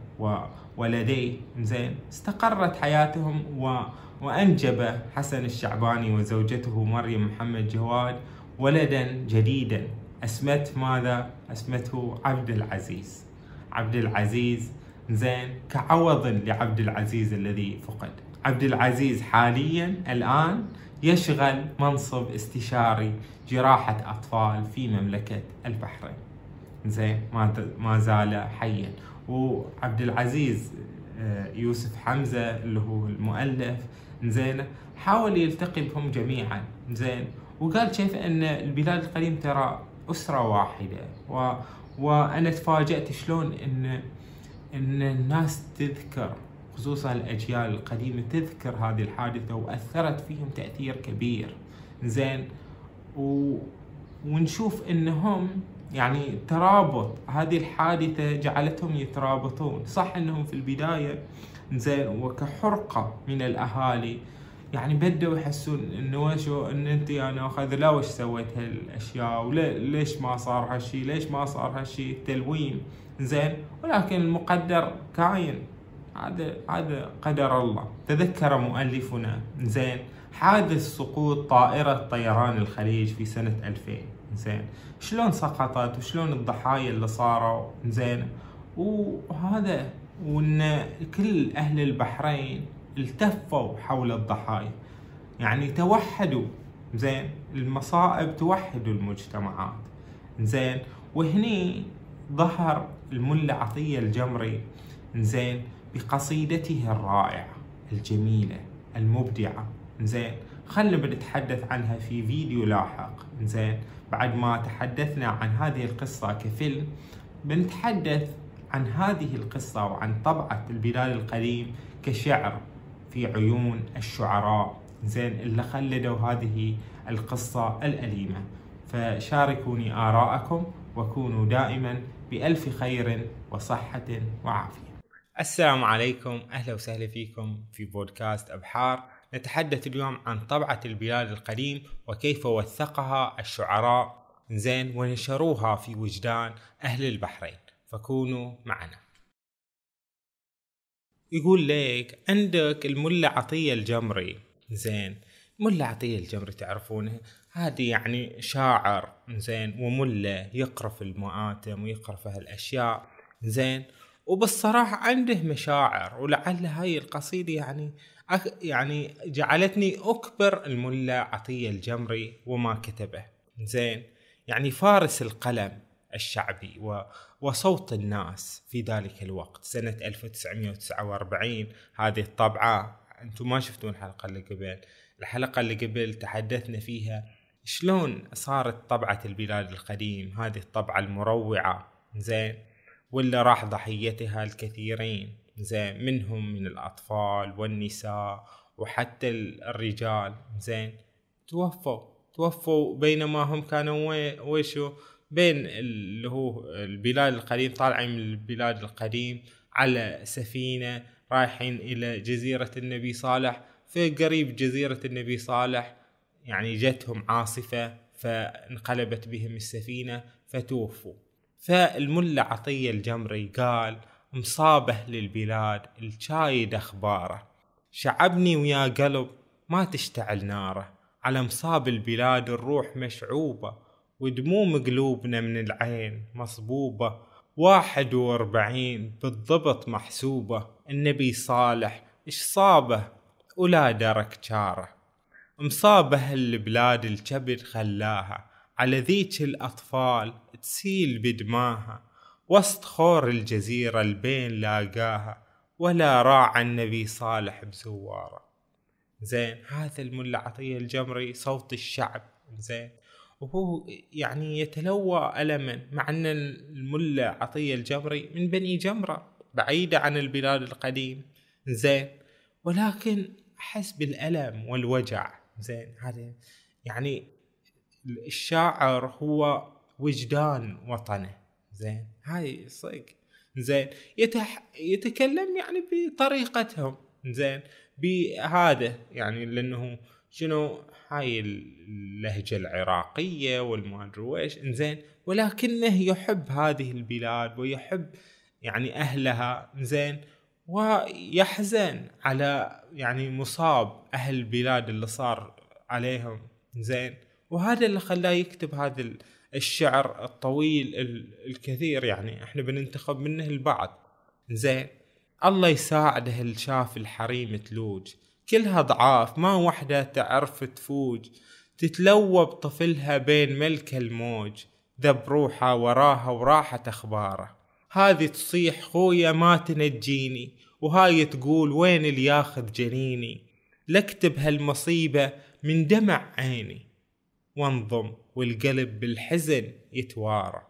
[0.77, 3.79] وولديه زين استقرت حياتهم و
[4.21, 8.15] وأنجب حسن الشعباني وزوجته مريم محمد جواد
[8.59, 9.87] ولدا جديدا.
[10.23, 13.25] أسمت ماذا؟ أسمته عبد العزيز.
[13.71, 14.71] عبد العزيز
[15.09, 18.11] زين كعوض لعبد العزيز الذي فقد.
[18.45, 20.65] عبد العزيز حاليا الآن
[21.03, 23.11] يشغل منصب استشاري
[23.49, 26.15] جراحة أطفال في مملكة البحرين.
[26.85, 27.21] زين
[27.79, 28.91] ما زال حيا.
[29.29, 30.71] وعبد العزيز
[31.19, 33.77] آه، يوسف حمزة اللي هو المؤلف
[34.23, 34.63] زين
[34.97, 37.25] حاول يلتقي بهم جميعا زين.
[37.59, 39.79] وقال كيف أن البلاد القديم ترى
[40.11, 40.97] أسرة واحدة.
[41.29, 41.53] و
[41.99, 43.85] وأنا تفاجأت شلون إن
[44.73, 46.35] إن الناس تذكر
[46.77, 51.55] خصوصا الأجيال القديمة تذكر هذه الحادثة وأثرت فيهم تأثير كبير.
[52.03, 52.47] زين.
[53.17, 53.57] و...
[54.27, 55.49] ونشوف إنهم
[55.93, 59.85] يعني ترابط هذه الحادثة جعلتهم يترابطون.
[59.85, 61.19] صح إنهم في البداية
[61.73, 64.17] زين وكحرقة من الأهالي.
[64.73, 70.37] يعني بدوا يحسون إنه وش إن أنت يا ناخذ لا وش سويت هالأشياء؟ وليش ما
[70.37, 72.81] صار هالشيء ليش ما صار هالشيء تلوين
[73.19, 73.53] زين.
[73.83, 75.59] ولكن المقدر كاين.
[76.15, 77.87] هذا هذا قدر الله.
[78.07, 79.39] تذكر مؤلفنا.
[79.61, 79.97] زين.
[80.33, 84.65] حادث سقوط طائرة طيران الخليج في سنة 2000 زين.
[84.99, 88.27] شلون سقطت وشلون الضحايا اللي صاروا؟ زين.
[88.77, 89.89] وهذا
[90.25, 90.85] وإن
[91.17, 92.65] كل أهل البحرين
[92.97, 94.71] التفوا حول الضحايا.
[95.39, 96.45] يعني توحدوا
[96.95, 97.29] زين.
[97.55, 99.73] المصائب توحد المجتمعات.
[100.39, 100.77] زين.
[101.15, 101.83] وهني
[102.33, 104.61] ظهر الملا عطية الجمري
[105.15, 105.63] زين
[105.95, 107.47] بقصيدته الرائعة
[107.91, 108.59] الجميلة
[108.95, 109.67] المبدعة.
[110.01, 110.33] زين.
[110.67, 113.13] خلنا بنتحدث عنها في فيديو لاحق.
[113.41, 113.79] زين
[114.11, 116.87] بعد ما تحدثنا عن هذه القصة كفيلم
[117.45, 118.29] بنتحدث
[118.71, 122.61] عن هذه القصة وعن طبعة البلاد القديم كشعر
[123.11, 124.81] في عيون الشعراء.
[125.03, 126.77] زين اللي خلدوا هذه
[127.09, 128.41] القصة الأليمة.
[128.87, 134.07] فشاركوني آراءكم وكونوا دائما بألف خير وصحة
[134.43, 134.93] وعافية.
[135.39, 136.39] السلام عليكم.
[136.51, 139.03] أهلا وسهلا فيكم في بودكاست أبحار.
[139.33, 144.23] نتحدث اليوم عن طبعة البلاد القديم وكيف وثقها الشعراء.
[144.51, 147.57] زين ونشروها في وجدان أهل البحرين.
[147.91, 148.99] فكونوا معنا.
[151.31, 154.39] يقول لك عندك الملا عطية الجمري.
[154.71, 155.21] زين
[155.59, 157.19] ملا عطية الجمري تعرفونه؟
[157.51, 159.13] هذه يعني شاعر.
[159.29, 163.07] زين وملا يقرا في المآتم ويقرا في هالأشياء.
[163.41, 163.83] زين
[164.25, 167.93] وبالصراحة عنده مشاعر ولعل هاي القصيدة يعني
[168.61, 173.25] يعني جعلتني أكبر الملا عطية الجمري وما كتبه.
[173.61, 174.03] زين.
[174.47, 175.79] يعني فارس القلم
[176.15, 177.01] الشعبي و
[177.41, 179.63] وصوت الناس في ذلك الوقت.
[179.63, 184.81] سنة 1949 هذه الطبعة أنتم ما شفتون الحلقة اللي قبل.
[185.19, 187.25] الحلقة اللي قبل تحدثنا فيها
[187.63, 191.93] شلون صارت طبعة البلاد القديم هذه الطبعة المروعة.
[192.15, 192.55] زين.
[193.11, 195.42] ولا راح ضحيتها الكثيرين.
[195.57, 198.45] زين منهم من الأطفال والنساء
[198.77, 200.35] وحتى الرجال.
[200.59, 200.97] زين
[201.47, 204.93] توفوا توفوا بينما هم كانوا ويشو؟
[205.31, 213.13] بين اللي هو البلاد القديم طالعين من البلاد القديم على سفينة رايحين إلى جزيرة النبي
[213.13, 213.61] صالح.
[213.87, 215.95] في قريب جزيرة النبي صالح
[216.45, 221.13] يعني جتهم عاصفة فانقلبت بهم السفينة فتوفوا.
[221.57, 223.99] فالملا عطية الجمري قال
[224.33, 227.47] مصابه للبلاد الشايد اخباره
[227.91, 229.29] شعبني ويا قلب
[229.69, 230.93] ما تشتعل ناره.
[231.23, 233.75] على مصاب البلاد الروح مشعوبة
[234.19, 237.19] ودموم قلوبنا من العين مصبوبة.
[237.57, 240.67] واحد واربعين بالضبط محسوبة.
[240.89, 243.07] النبي صالح اش صابه؟
[243.57, 244.89] ولا درك جاره
[245.59, 248.49] مصابه البلاد الكبد خلاها.
[248.77, 252.12] على ذيك الأطفال تسيل بدماها.
[252.49, 255.43] وسط خور الجزيرة البين لاقاها
[255.79, 258.43] ولا راعى النبي صالح بزواره.
[259.21, 262.21] زين هذا الملا عطية الجمري صوت الشعب.
[262.59, 262.89] زين
[263.41, 270.61] وهو يعني يتلوى ألما مع أن الملا عطية الجمري من بني جمرة بعيدة عن البلاد
[270.61, 271.25] القديم.
[271.67, 272.07] زين
[272.63, 275.33] ولكن حس بالألم والوجع.
[275.59, 276.33] زين هذا
[276.85, 277.27] يعني
[278.05, 279.67] الشاعر هو
[279.99, 281.42] وجدان وطنه.
[281.83, 282.05] زين.
[282.23, 283.05] هاي صدق.
[283.57, 283.87] زين.
[284.17, 286.95] يتح يتكلم يعني بطريقتهم.
[287.25, 287.61] زين.
[287.97, 289.97] بهذا يعني لأنه
[290.29, 298.09] شنو هاي اللهجة العراقية والما ادري ويش انزين ولكنه يحب هذه البلاد ويحب
[298.61, 299.71] يعني أهلها.
[299.79, 300.21] زين.
[300.67, 305.55] ويحزن على يعني مصاب أهل البلاد اللي صار
[305.89, 306.47] عليهم.
[306.79, 307.15] زين.
[307.49, 309.01] وهذا اللي خلاه يكتب هذا
[309.55, 310.93] الشعر الطويل
[311.45, 313.99] الكثير يعني إحنا بننتخب منه البعض.
[314.51, 314.87] زين.
[315.45, 318.13] الله يساعده اللي شاف الحريم تلوج.
[318.49, 321.29] كلها ضعاف ما وحدة تعرف تفوج.
[321.77, 324.63] تتلوى بطفلها بين ملك الموج.
[325.01, 327.55] ذب روحها وراها وراحت أخباره.
[327.91, 330.51] هذه تصيح خويا ما تنجيني.
[330.81, 333.41] وهاي تقول وين اللي ياخذ جنيني؟
[333.87, 335.31] لاكتب هالمصيبة
[335.63, 336.92] من دمع عيني.
[337.55, 340.61] وانضم والقلب بالحزن يتوارى.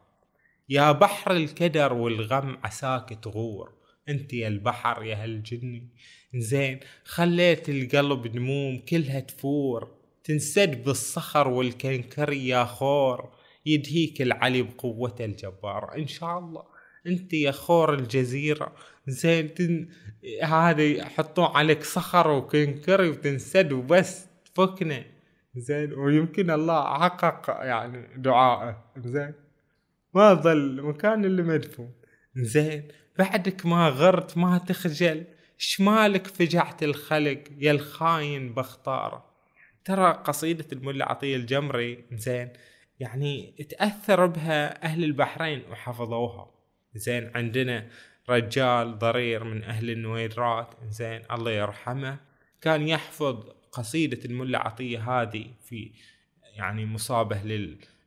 [0.69, 3.73] يا بحر الكدر والغم عساك تغور.
[4.09, 5.87] انت يا البحر يا هالجني.
[6.35, 9.91] زين خليت القلب دموم كلها تفور.
[10.23, 13.29] تنسد بالصخر والكنكر يا خور.
[13.65, 16.63] يدهيك العلي بقوته الجبارة إن شاء الله
[17.07, 18.75] انت يا خور الجزيرة.
[19.07, 19.89] زين تن...
[20.43, 24.25] هذا يحطون عليك صخر وكنكر وتنسد وبس.
[24.45, 25.12] تفكنا
[25.55, 28.83] زين ويمكن الله حقق يعني دعائه.
[28.97, 29.33] زين.
[30.13, 31.91] ما ظل مكان اللي مدفون
[32.35, 32.87] زين.
[33.19, 35.25] بعدك ما غرت ما تخجل.
[35.57, 37.43] شمالك فجعت الخلق.
[37.57, 39.25] يا الخاين بختاره.
[39.85, 42.49] ترى قصيدة الملا عطية الجمري زين
[42.99, 46.51] يعني تأثر بها أهل البحرين وحفظوها.
[46.95, 47.87] زين عندنا
[48.29, 50.73] رجال ضرير من أهل النويرات.
[50.89, 52.17] زين الله يرحمه
[52.61, 55.91] كان يحفظ قصيدة الملا عطية هذه في
[56.55, 57.41] يعني مصابه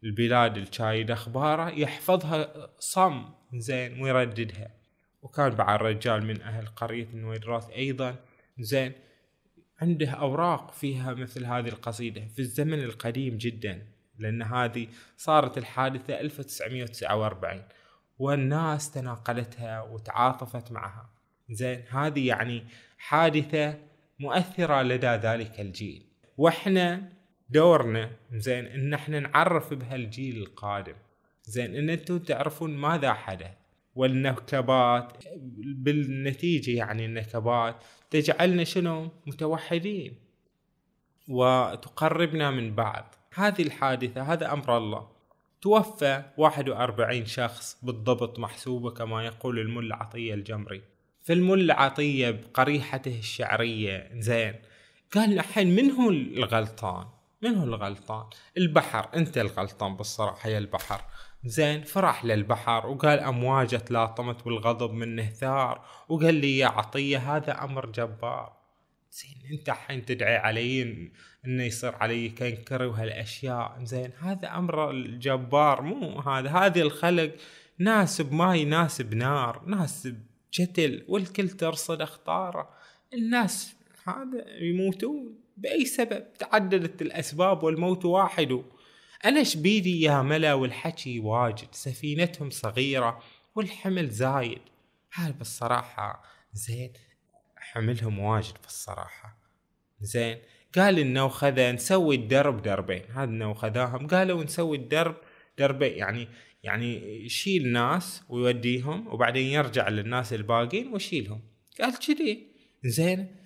[0.02, 3.24] للبلاد الشايد أخباره يحفظها صم
[3.54, 4.70] زين ويرددها.
[5.22, 8.16] وكان بعد رجال من أهل قرية النويرات أيضا
[8.58, 8.92] زين
[9.82, 13.86] عنده أوراق فيها مثل هذه القصيدة في الزمن القديم جدا
[14.18, 17.62] لأن هذه صارت الحادثة 1949
[18.18, 21.10] والناس تناقلتها وتعاطفت معها.
[21.50, 22.64] زين هذه يعني
[22.98, 23.78] حادثة
[24.18, 26.02] مؤثرة لدى ذلك الجيل.
[26.38, 27.12] وإحنا
[27.50, 30.94] دورنا زين إن إحنا نعرف بهالجيل القادم.
[31.44, 33.50] زين إن أنتم تعرفون ماذا حدث.
[33.94, 35.12] والنكبات
[35.56, 37.76] بالنتيجة يعني النكبات
[38.10, 40.14] تجعلنا شنو؟ متوحدين.
[41.28, 43.14] وتقربنا من بعض.
[43.34, 45.08] هذه الحادثة هذا أمر الله.
[45.62, 50.82] توفى 41 شخص بالضبط محسوبة كما يقول الملا عطية الجمري.
[51.26, 54.54] فالملا عطية بقريحته الشعرية زين.
[55.14, 57.06] قال الحين من هو الغلطان؟
[57.42, 59.08] من هو الغلطان؟ البحر.
[59.16, 61.00] أنت الغلطان بالصراحة يا البحر.
[61.44, 62.86] زين فرح للبحر.
[62.86, 65.84] وقال أمواجه تلاطمت والغضب منه ثار.
[66.08, 68.52] وقال لي يا عطية هذا أمر جبار.
[69.10, 70.82] زين أنت الحين تدعي علي
[71.46, 73.78] إنه يصير علي كنكر وهالأشياء.
[73.84, 75.82] زين هذا أمر الجبار.
[75.82, 76.50] مو هذا.
[76.50, 77.30] هذه الخلق
[77.78, 79.62] ناسب ما يناسب نار.
[79.66, 82.70] ناسب جتل والكل ترصد أخطاره.
[83.14, 83.74] الناس
[84.06, 88.62] هذا يموتون بأي سبب؟ تعددت الأسباب والموت واحد.
[89.24, 91.68] أنا شبيدي يا ملا والحكي؟ واجد.
[91.72, 93.22] سفينتهم صغيرة
[93.54, 94.60] والحمل زايد.
[95.14, 96.92] هاي بالصراحة زين
[97.56, 99.38] حملهم واجد بالصراحة.
[100.00, 100.38] زين
[100.74, 103.02] قال النوخذة نسوي الدرب دربين.
[103.10, 105.16] هذا النوخذاهم قالوا نسوي الدرب
[105.58, 105.98] دربين.
[105.98, 106.28] يعني
[106.66, 111.40] يعني يشيل ناس ويوديهم وبعدين يرجع للناس الباقين ويشيلهم.
[111.80, 112.46] قال كذي.
[112.84, 113.36] زين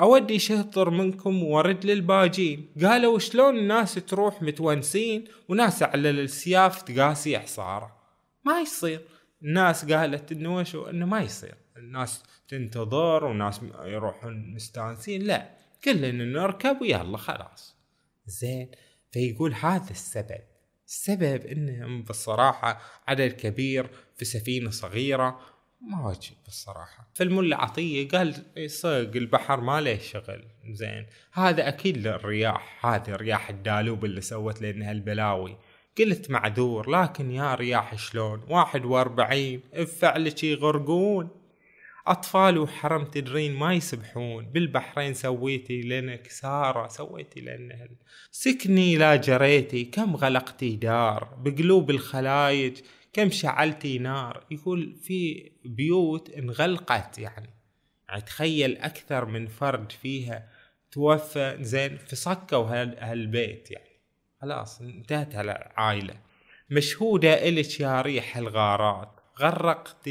[0.00, 2.68] أودي شهطر منكم ورد للباجين.
[2.82, 7.96] قالوا شلون الناس تروح متونسين وناس على السياف تقاسي حصاره؟
[8.44, 9.00] ما يصير.
[9.42, 11.54] الناس قالت إنه وشو إنه ما يصير.
[11.76, 15.22] الناس تنتظر وناس يروحون مستانسين.
[15.22, 15.50] لا
[15.84, 17.76] كلنا نركب ويلا خلاص.
[18.26, 18.70] زين
[19.12, 20.49] فيقول هذا السبب.
[20.90, 25.40] السبب إنهم بالصراحة عدد كبير في سفينة صغيرة
[25.80, 27.08] ما واجب بالصراحة.
[27.14, 28.34] فالملا عطية قال
[28.66, 31.06] صدق البحر ما له شغل زين.
[31.32, 35.56] هذا أكيد للرياح هذه رياح الدالوب اللي سوت لنا هالبلاوي.
[35.98, 41.39] قلت معذور لكن يا رياح شلون؟ واحد وأربعين بفعلك يغرقون
[42.06, 47.88] أطفال وحرم تدرين ما يسبحون بالبحرين سويتي لنا كسارة سويتي لنا
[48.30, 52.78] سكني لا جريتي كم غلقتي دار؟ بقلوب الخلايج
[53.12, 57.50] كم شعلتي نار؟ يقول في بيوت انغلقت يعني.
[58.08, 60.48] يعني تخيل أكثر من فرد فيها
[60.92, 62.66] توفى زين فصكوا
[63.10, 64.00] هالبيت يعني.
[64.42, 66.14] خلاص انتهت العائلة
[66.70, 69.19] مشهودة إلك يا ريح الغارات.
[69.40, 70.10] غرقت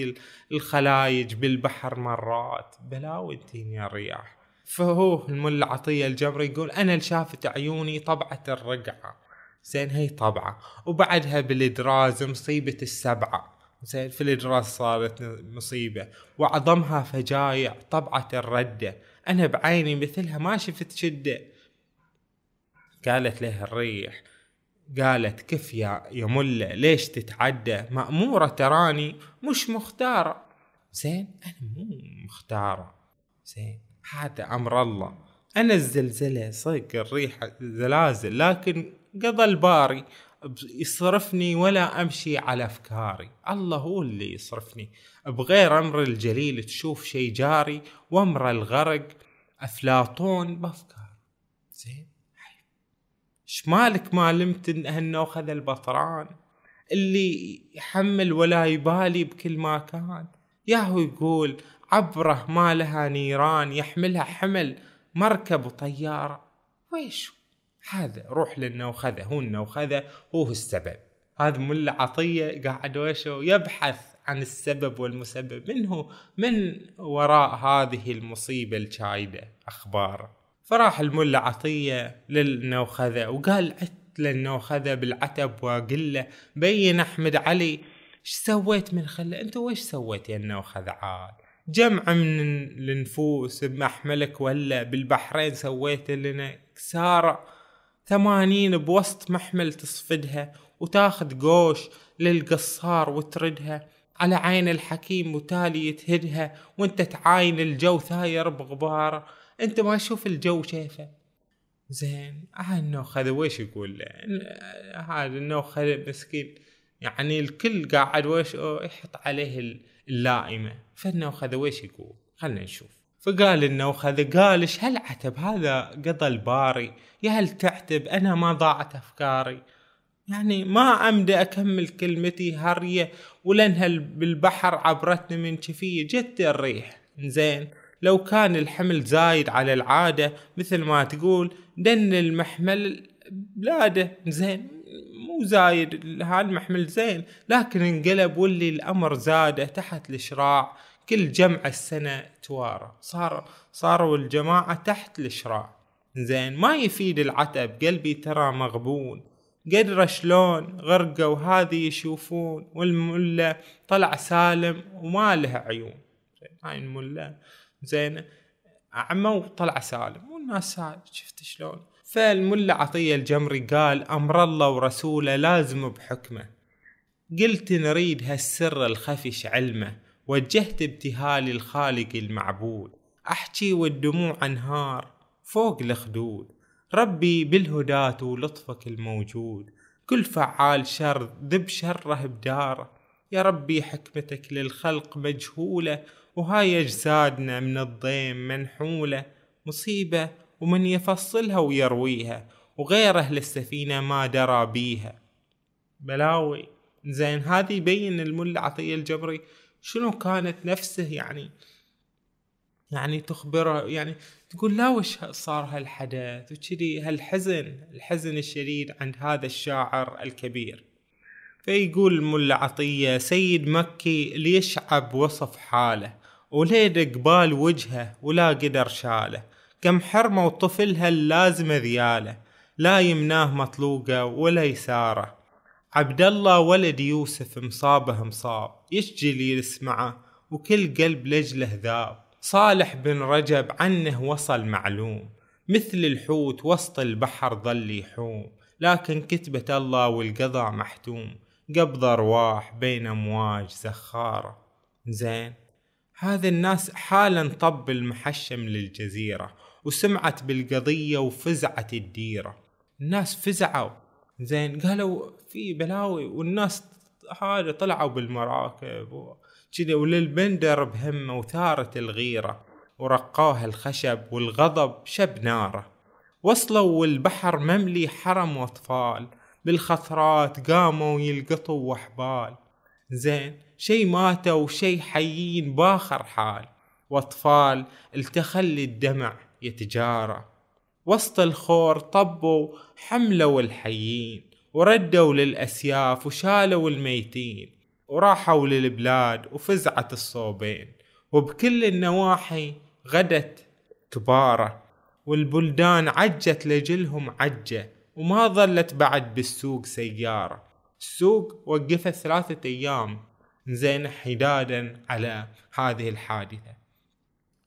[0.52, 2.76] الخلايج بالبحر مرات.
[2.82, 4.38] بلاوي يا رياح.
[4.66, 9.18] فهو الملا عطية الجمري يقول أنا اللي شافت عيوني طبعة الرقعة.
[9.64, 10.60] زين هي طبعة.
[10.86, 13.60] وبعدها بالإدراز مصيبة السبعة.
[13.84, 16.08] زين في الإدراز صارت مصيبة.
[16.38, 18.96] وأعظمها فجايع طبعة الردة.
[19.28, 21.42] أنا بعيني مثلها ما شفت شدة.
[23.08, 24.24] قالت له الريح
[24.98, 29.16] قالت كيف يا ملا ليش تتعدى؟ مأمورة تراني
[29.50, 30.46] مش مختارة.
[30.94, 31.88] زين أنا مو
[32.26, 32.96] مختارة.
[33.46, 35.18] زين هذا أمر الله.
[35.58, 40.06] أنا الزلزلة صدق الريحة زلازل لكن قضى الباري
[40.76, 43.32] يصرفني ولا أمشي على أفكاري.
[43.50, 44.92] الله هو اللي يصرفني.
[45.28, 49.08] بغير أمر الجليل تشوف شي جاري وأمر الغرق
[49.60, 51.10] أفلاطون بأفكار.
[51.74, 52.09] زين
[53.52, 56.28] شمالك ما لمت انه اخذ البطران
[56.92, 60.28] اللي يحمل ولا يبالي بكل ما كان.
[60.68, 61.58] ياهو يقول
[61.92, 64.78] عبره ما لها نيران يحملها حمل
[65.16, 66.44] مركب وطيارة.
[66.94, 67.32] ويش؟
[67.90, 70.04] هذا روح للنوخذة هو النوخذة
[70.36, 70.98] هو السبب.
[71.40, 75.72] هذا ملا عطية قاعد ويشو يبحث عن السبب والمسبب.
[75.72, 80.39] منه من وراء هذه المصيبة الشايدة أخباره
[80.70, 86.24] فراح الملا عطية للنوخذة وقال عت للنوخذة بالعتب وقل
[86.56, 87.80] بين أحمد علي
[88.26, 91.34] إيش سويت من خلة؟ أنت ويش سويت يا النوخذة عاد؟
[91.68, 97.46] جمع من النفوس بمحملك ولا بالبحرين سويت لنا كسارة
[98.06, 101.80] ثمانين بوسط محمل تصفدها وتاخذ قوش
[102.20, 103.88] للقصار وتردها
[104.20, 109.26] على عين الحكيم وتالي يتهدها وانت تعاين الجو ثاير بغبارة.
[109.62, 111.10] انت ما تشوف الجو شايفه.
[111.90, 114.06] زين هاي النوخ هذا ويش يقول؟
[114.96, 116.56] هذا النوخ هذا مسكين
[117.02, 120.76] يعني الكل قاعد ويش يحط عليه اللائمة.
[120.96, 123.00] فالنوخ هذا ويش يقول؟ خلنا نشوف.
[123.20, 126.94] فقال النوخ هذا قال إيش هالعتب؟ هذا قضى الباري.
[127.24, 129.64] يا هل تعتب؟ أنا ما ضاعت أفكاري.
[130.28, 133.12] يعني ما أمدى أكمل كلمتي هرية
[133.44, 136.08] ولانها بالبحر عبرتني من شفية.
[136.08, 137.02] جت الريح.
[137.20, 137.70] زين.
[138.02, 144.12] لو كان الحمل زايد على العادة مثل ما تقول دن المحمل بلاده.
[144.28, 144.68] زين
[145.28, 150.78] مو زايد هالمحمل زين لكن انقلب واللي الأمر زاده تحت الإشراع.
[151.10, 152.96] كل جمع السنة توارى.
[153.02, 155.76] صار صاروا الجماعة تحت الإشراع.
[156.16, 157.72] زين ما يفيد العتب.
[157.86, 159.24] قلبي ترى مغبون.
[159.74, 162.70] قدر شلون؟ غرقوا هذه يشوفون.
[162.76, 163.58] والملا
[163.88, 165.94] طلع سالم وما له عيون.
[166.64, 167.36] هاي الملا
[167.84, 168.24] زين
[168.96, 170.32] اعمى وطلع سالم.
[170.32, 176.50] والناس شفت شلون؟ فالملا عطية الجمري قال أمر الله ورسوله لازم بحكمه.
[177.40, 182.92] قلت نريد هالسر الخفش علمه وجهت ابتهالي الخالق المعبود.
[183.32, 185.12] أحكي والدموع أنهار
[185.44, 186.52] فوق الخدود
[186.94, 189.70] ربي بالهداة ولطفك الموجود.
[190.06, 192.92] كل فعال شر ذب شره بداره.
[193.32, 196.04] يا ربي حكمتك للخلق مجهولة
[196.40, 199.26] وهاي أجسادنا من الضيم منحولة
[199.66, 200.30] مصيبة
[200.60, 205.22] ومن يفصلها ويرويها وغير أهل السفينة ما درى بيها.
[206.00, 206.68] بلاوي
[207.06, 209.42] زين هذه يبين الملا عطية الجبري
[209.82, 211.50] شنو كانت نفسه يعني
[212.92, 214.16] يعني تخبره يعني
[214.50, 220.84] تقول لا وش صار هالحدث؟ وكذي هالحزن الحزن الشديد عند هذا الشاعر الكبير.
[221.64, 226.19] فيقول الملا عطية سيد مكي ليشعب وصف حاله.
[226.52, 229.44] وليد قبال وجهه ولا قدر شاله.
[229.82, 232.38] كم حرمة وطفلها اللازمة ذياله.
[232.78, 235.38] لا يمناه مطلوقة ولا يساره.
[235.94, 238.72] عبد الله ولد يوسف مصابه مصاب.
[238.92, 240.20] يشجل يسمعه
[240.52, 242.24] وكل قلب لجله ذاب.
[242.42, 245.30] صالح بن رجب عنه وصل معلوم.
[245.70, 248.52] مثل الحوت وسط البحر ظل يحوم.
[248.80, 251.36] لكن كتبة الله والقضاء محتوم.
[251.76, 254.58] قبض أرواح بين أمواج زخارة
[255.08, 255.54] زين؟
[256.22, 259.54] هذا الناس حالا طب المحشم للجزيرة
[259.84, 262.58] وسمعت بالقضية وفزعت الديرة.
[263.02, 263.90] الناس فزعوا.
[264.40, 266.84] زين قالوا في بلاوي والناس
[267.42, 269.36] هذا طلعوا بالمراكب
[269.78, 272.66] كذا وللبندر بهمة وثارت الغيرة
[273.00, 275.92] ورقوها الخشب والغضب شب ناره.
[276.44, 279.28] وصلوا والبحر مملي حرم وأطفال
[279.66, 282.56] بالخثرات قاموا يلقطوا وحبال.
[283.12, 286.66] زين شي ماتوا وشي حيين باخر حال.
[287.10, 290.46] واطفال التخلي الدمع يتجارى.
[291.06, 297.72] وسط الخور طبوا حملوا الحيين وردوا للأسياف وشالوا الميتين.
[298.08, 300.94] وراحوا للبلاد وفزعت الصوبين.
[301.32, 302.74] وبكل النواحي
[303.08, 303.68] غدت
[304.12, 304.84] كبارة
[305.26, 310.64] والبلدان عجت لجلهم عجة وما ظلت بعد بالسوق سيارة.
[311.00, 313.29] السوق وقفت ثلاثة أيام
[313.68, 316.76] زين حدادا على هذه الحادثة.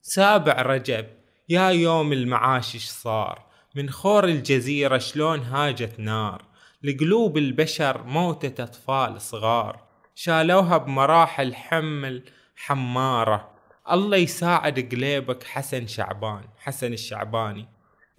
[0.03, 1.07] سابع رجب
[1.49, 3.47] يا يوم المعاش صار.
[3.75, 6.45] من خور الجزيرة شلون هاجت نار.
[6.83, 9.81] لقلوب البشر موتة أطفال صغار.
[10.15, 12.23] شالوها بمراحل حمل
[12.57, 13.51] حمارة.
[13.91, 17.69] الله يساعد قليبك حسن شعبان حسن الشعباني.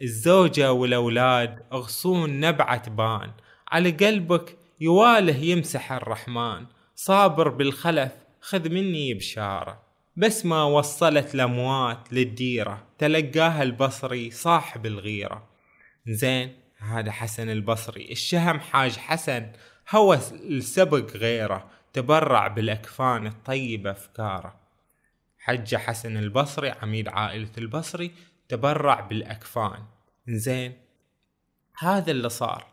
[0.02, 3.32] الزوجة والأولاد أغصون نبعة بان.
[3.68, 6.66] على قلبك يوالة يمسح الرحمن.
[7.06, 9.82] صابر بالخلف خذ مني بشارة.
[10.16, 15.50] بس ما وصلت الأموات للديرة تلقاها البصري صاحب الغيرة.
[16.08, 18.12] زين هذا حسن البصري.
[18.12, 19.52] الشهم حاج حسن
[19.90, 24.56] هوى السبق غيره تبرع بالأكفان الطيبة أفكاره.
[25.40, 28.12] حج حسن البصري عميد عائلة البصري
[28.50, 29.84] تبرع بالأكفان.
[30.28, 30.74] زين
[31.80, 32.66] هذا اللي صار.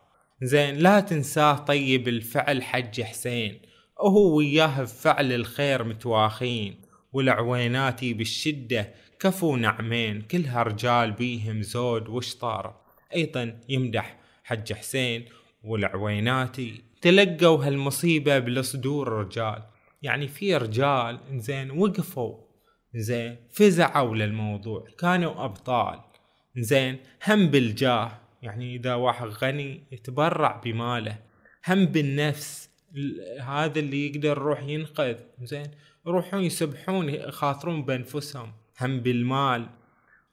[0.43, 3.70] زين لا تنساه طيب الفعل حج حسين.
[4.03, 6.81] وهو وياه بفعل الخير متواخين
[7.13, 12.81] والعويناتي بالشدة كفو نعمين كلها رجال بيهم زود وشطار
[13.15, 15.25] أيضا يمدح حج حسين
[15.65, 19.63] والعويناتي تلقوا هالمصيبة بالصدور رجال
[20.03, 22.37] يعني في رجال زين وقفوا
[22.95, 26.01] زين فزعوا للموضوع كانوا أبطال.
[26.57, 26.99] زين
[27.29, 31.19] هم بالجاه يعني إذا واحد غني يتبرع بماله
[31.69, 32.70] هم بالنفس
[33.41, 35.17] هذا اللي يقدر يروح ينقذ.
[35.43, 35.71] زين؟
[36.07, 39.67] يروحون يسبحون يخاطرون بأنفسهم هم بالمال.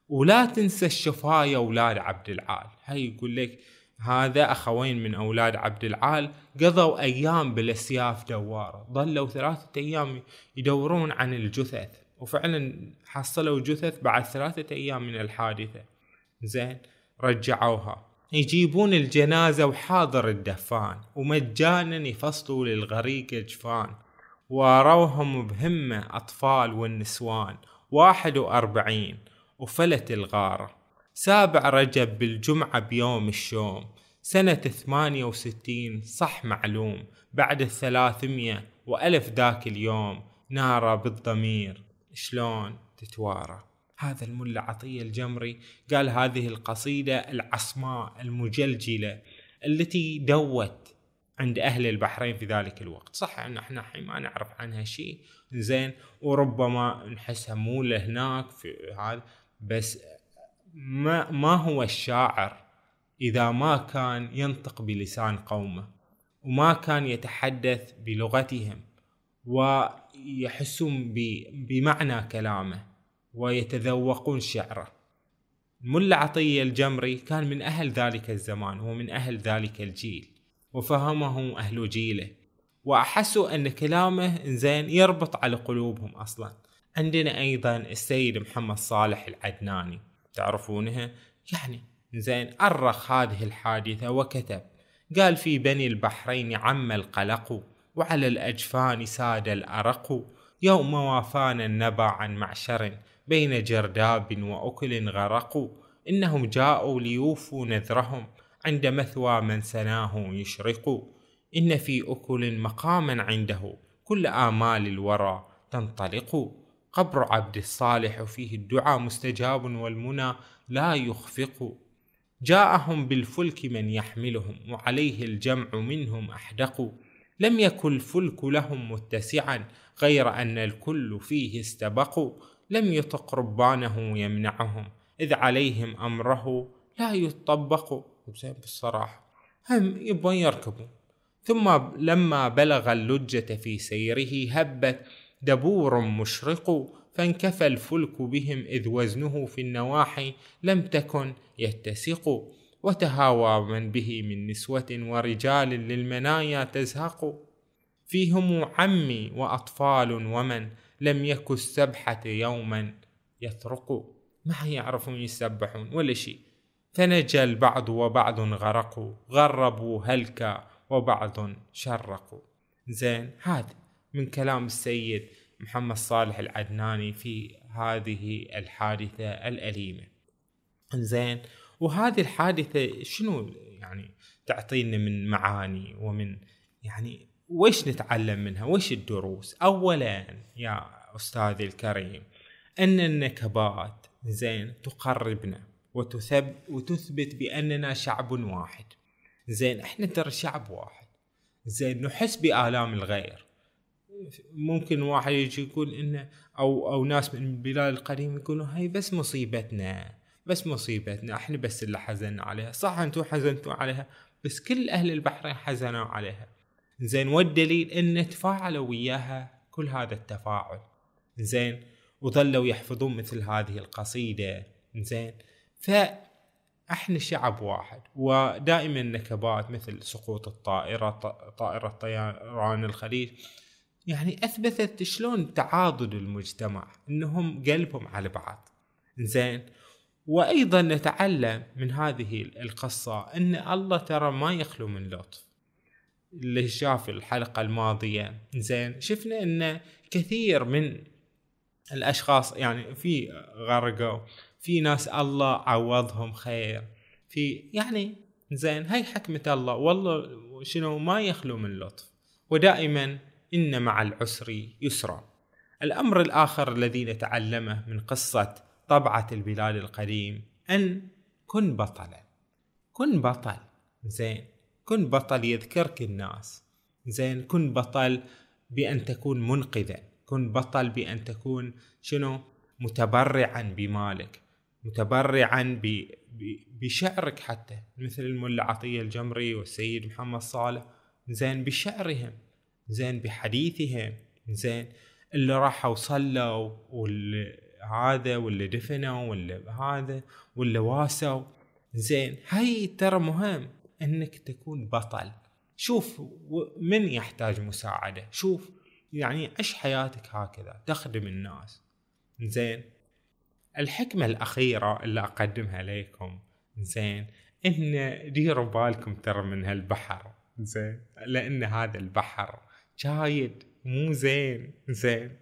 [0.09, 2.67] ولا تنسى الشفاية أولاد عبد العال.
[2.85, 3.59] هاي يقول لك
[3.99, 8.87] هذا أخوين من أولاد عبد العال قضوا أيام بالأسياف دوارة.
[8.91, 10.23] ظلوا ثلاثة أيام
[10.55, 11.89] يدورون عن الجثث.
[12.19, 15.83] وفعلا حصلوا جثث بعد ثلاثة أيام من الحادثة.
[16.43, 16.77] زين؟
[17.23, 18.07] رجعوها.
[18.31, 23.95] يجيبون الجنازة وحاضر الدفان ومجانا يفصلوا للغريق جفان
[24.49, 27.57] واروهم بهمة أطفال والنسوان
[27.91, 29.17] واحد وأربعين
[29.59, 30.75] وفلت الغارة.
[31.13, 33.85] سابع رجب بالجمعة بيوم الشوم
[34.21, 41.83] سنة ثمانية وستين صح معلوم بعد الثلاثمية وألف ذاك اليوم نارة بالضمير.
[42.13, 43.63] شلون تتوارى؟
[43.97, 45.59] هذا الملا عطية الجمري
[45.93, 49.21] قال هذه القصيدة العصماء المجلجلة
[49.65, 50.93] التي دوت
[51.39, 53.15] عند أهل البحرين في ذلك الوقت.
[53.15, 55.19] صح أن إحنا الحين ما نعرف عنها شيء
[55.51, 55.91] زين
[56.21, 59.21] وربما نحسها مو لهناك في هذا
[59.61, 59.99] بس
[60.73, 62.63] ما ما هو الشاعر
[63.21, 65.87] إذا ما كان ينطق بلسان قومه
[66.43, 68.81] وما كان يتحدث بلغتهم
[69.45, 71.13] ويحسون
[71.51, 72.86] بمعنى كلامه.
[73.37, 74.87] ويتذوقون شعره.
[75.81, 80.27] ملا عطية الجمري كان من أهل ذلك الزمان ومن أهل ذلك الجيل
[80.73, 82.29] وفهمه أهل جيله.
[82.83, 86.53] وأحسوا أن كلامه زين يربط على قلوبهم أصلا.
[86.97, 89.99] عندنا أيضا السيد محمد صالح العدناني
[90.33, 91.11] تعرفونه
[91.53, 91.79] يعني
[92.13, 94.61] زين أرخ هذه الحادثة وكتب.
[95.15, 97.63] قال في بني البحرين عم القلق
[97.95, 100.25] وعلى الأجفان ساد الأرق
[100.61, 102.97] يوم وافانا النبا عن معشر
[103.27, 105.69] بين جرداب وأكل غرقوا
[106.09, 108.27] إنهم جاءوا ليوفوا نذرهم
[108.65, 111.03] عند مثوى من سناه يشرق.
[111.55, 116.51] إن في أكل مقاما عنده كل آمال الورى تنطلق.
[116.93, 120.33] قبر عبد الصالح فيه الدعاء مستجاب والمنى
[120.69, 121.77] لا يخفق.
[122.41, 126.91] جاءهم بالفلك من يحملهم وعليه الجمع منهم أحدقوا
[127.39, 129.67] لم يكن الفلك لهم متسعا
[130.01, 132.33] غير أن الكل فيه استبقوا
[132.69, 134.85] لم يطق ربانه يمنعهم.
[135.19, 136.67] إذ عليهم أمره
[136.99, 138.05] لا يطبق.
[138.43, 139.27] بالصراحة
[139.69, 140.89] هم يبغون يركبون.
[141.43, 145.05] ثم لما بلغ اللجة في سيره هبت
[145.41, 152.53] دبور مشرق فانكفى الفلك بهم إذ وزنه في النواحي لم تكن يتسق.
[152.83, 157.43] وتهاوى من به من نسوة ورجال للمنايا تزهق.
[158.05, 160.69] فيهم عمي وأطفال ومن
[161.01, 162.93] لم يك السبحة يوما
[163.41, 166.39] يثرق ما يعرفون يسبحون ولا شيء.
[166.93, 169.13] فنجى البعض وبعض غرقوا.
[169.31, 172.41] غربوا هلكا وبعض شرقوا.
[172.89, 173.75] زين هذا
[174.13, 175.27] من كلام السيد
[175.59, 180.03] محمد صالح العدناني في هذه الحادثة الأليمة.
[180.95, 181.41] زين
[181.79, 184.11] وهذه الحادثة شنو يعني
[184.45, 186.37] تعطينا من معاني ومن
[186.83, 190.25] يعني وش نتعلم منها؟ وش الدروس؟ اولا
[190.57, 190.85] يا
[191.15, 192.23] أستاذي الكريم
[192.79, 198.85] أن النكبات زين تقربنا وتثب وتثبت بأننا شعب واحد.
[199.47, 201.07] زين إحنا ترى شعب واحد.
[201.65, 203.45] زين نحس بآلام الغير.
[204.53, 206.29] ممكن واحد يجي يقول انه
[206.59, 211.35] أو أو ناس من البلاد القديمه يقولوا هاي بس مصيبتنا بس مصيبتنا.
[211.35, 212.71] إحنا بس اللي حزنا عليها.
[212.71, 214.07] صح أنتم حزنتوا عليها
[214.43, 216.56] بس كل أهل البحرين حزنوا عليها.
[217.01, 220.79] زين والدليل إن تفاعلوا وياها كل هذا التفاعل.
[221.37, 221.83] زين
[222.21, 224.65] وظلوا يحفظون مثل هذه القصيدة.
[224.95, 225.33] زين
[225.79, 231.09] فإحنا شعب واحد ودائما نكبات مثل سقوط الطائرة
[231.57, 233.29] طائرة طيران الخليج.
[234.07, 238.69] يعني أثبتت شلون تعاضد المجتمع إنهم قلبهم على بعض.
[239.19, 239.65] زين
[240.27, 245.46] وأيضا نتعلم من هذه القصة إن الله ترى ما يخلو من لطف.
[246.33, 248.41] اللي شاف الحلقة الماضية.
[248.55, 249.79] زين شفنا إن
[250.11, 251.03] كثير من
[251.91, 254.19] الأشخاص يعني في غرقوا
[254.59, 256.83] في ناس الله عوضهم خير
[257.29, 258.15] في يعني
[258.51, 259.75] زين هاي حكمة الله.
[259.75, 262.11] والله شنو ما يخلو من لطف.
[262.49, 263.19] ودائما
[263.53, 265.29] إن مع العسر يسرا.
[265.83, 268.55] الأمر الآخر الذي نتعلمه من قصة
[268.87, 271.07] طبعة البلاد القديم أن
[271.45, 272.23] كن بطلا.
[272.93, 273.57] كن بطل
[274.05, 274.45] زين.
[274.89, 276.63] كن بطل يذكرك الناس.
[277.07, 278.21] زين كن بطل
[278.69, 282.39] بأن تكون منقذا كن بطل بأن تكون شنو؟
[282.79, 284.41] متبرعا بمالك.
[284.83, 285.81] متبرعا
[286.81, 287.79] بشعرك حتى.
[287.97, 290.85] مثل الملا عطية الجمري والسيد محمد صالح.
[291.29, 292.33] زين بشعرهم.
[292.87, 294.13] زين بحديثهم.
[294.49, 294.85] زين
[295.33, 297.59] اللي راحوا صلوا واللي
[297.91, 300.21] هذا واللي دفنوا واللي هذا
[300.55, 301.43] واللي واسوا.
[301.93, 303.67] زين هاي ترى مهم.
[304.01, 305.31] إنك تكون بطل.
[305.77, 306.21] شوف
[306.81, 308.71] من يحتاج مساعدة؟ شوف
[309.13, 311.81] يعني عش حياتك هكذا؟ تخدم الناس.
[312.41, 312.83] زين.
[313.77, 316.39] الحكمة الأخيرة اللي أقدمها لكم
[316.77, 317.27] زين
[317.65, 320.31] إن ديروا بالكم ترى من هالبحر.
[320.59, 321.01] زين.
[321.25, 322.59] لأن هذا البحر
[322.99, 324.73] جايد مو زين.
[324.89, 325.37] زين.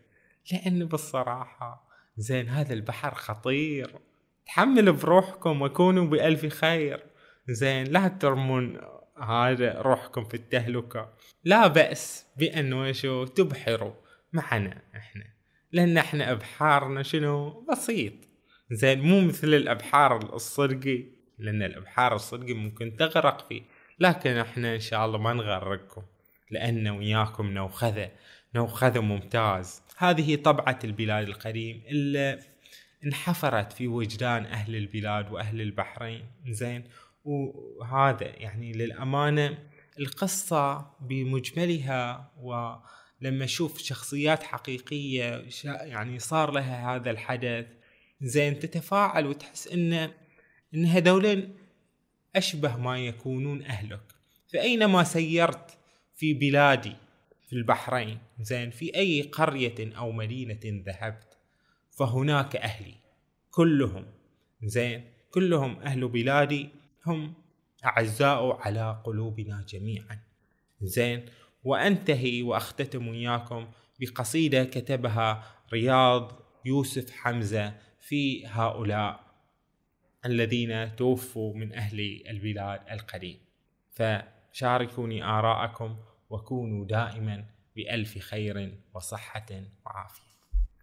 [0.51, 3.99] لأن بالصراحة زين هذا البحر خطير.
[4.45, 7.03] تحمل بروحكم وكونوا بألف خير.
[7.49, 8.81] زين لا ترمون
[9.23, 11.13] هذا روحكم في التهلكة.
[11.43, 13.93] لا بأس بأن شو تبحروا
[14.33, 15.25] معنا إحنا.
[15.71, 18.13] لأن إحنا أبحارنا شنو؟ بسيط.
[18.71, 21.03] زين مو مثل الأبحار الصدقي
[21.39, 23.61] لأن الأبحار الصدقي ممكن تغرق فيه.
[23.99, 26.01] لكن إحنا إن شاء الله ما نغرقكم
[26.51, 28.11] لأن وياكم نوخذة.
[28.55, 29.81] نوخذة ممتاز.
[29.97, 32.39] هذه طبعة البلاد القديم اللي
[33.05, 36.25] انحفرت في وجدان أهل البلاد وأهل البحرين.
[36.47, 36.83] زين
[37.25, 39.57] وهذا يعني للأمانة
[39.99, 47.65] القصة بمجملها ولما أشوف شخصيات حقيقية يعني صار لها هذا الحدث
[48.21, 49.93] زين تتفاعل وتحس إن
[50.73, 51.55] إن هذولين
[52.35, 54.01] أشبه ما يكونون أهلك.
[54.53, 55.77] فأينما سيرت
[56.15, 56.95] في بلادي
[57.49, 61.37] في البحرين زين في أي قرية أو مدينة ذهبت
[61.91, 62.93] فهناك أهلي
[63.51, 64.05] كلهم
[64.63, 66.69] زين كلهم أهل بلادي
[67.05, 67.33] هم
[67.85, 70.19] أعزاء على قلوبنا جميعا.
[70.81, 71.25] زين
[71.63, 73.67] وأنتهي وأختتم وياكم
[73.99, 75.43] بقصيدة كتبها
[75.73, 76.31] رياض
[76.65, 79.19] يوسف حمزة في هؤلاء
[80.25, 83.37] الذين توفوا من أهل البلاد القديم.
[83.91, 85.97] فشاركوني آراءكم
[86.29, 87.45] وكونوا دائما
[87.75, 89.45] بألف خير وصحة
[89.85, 90.23] وعافية.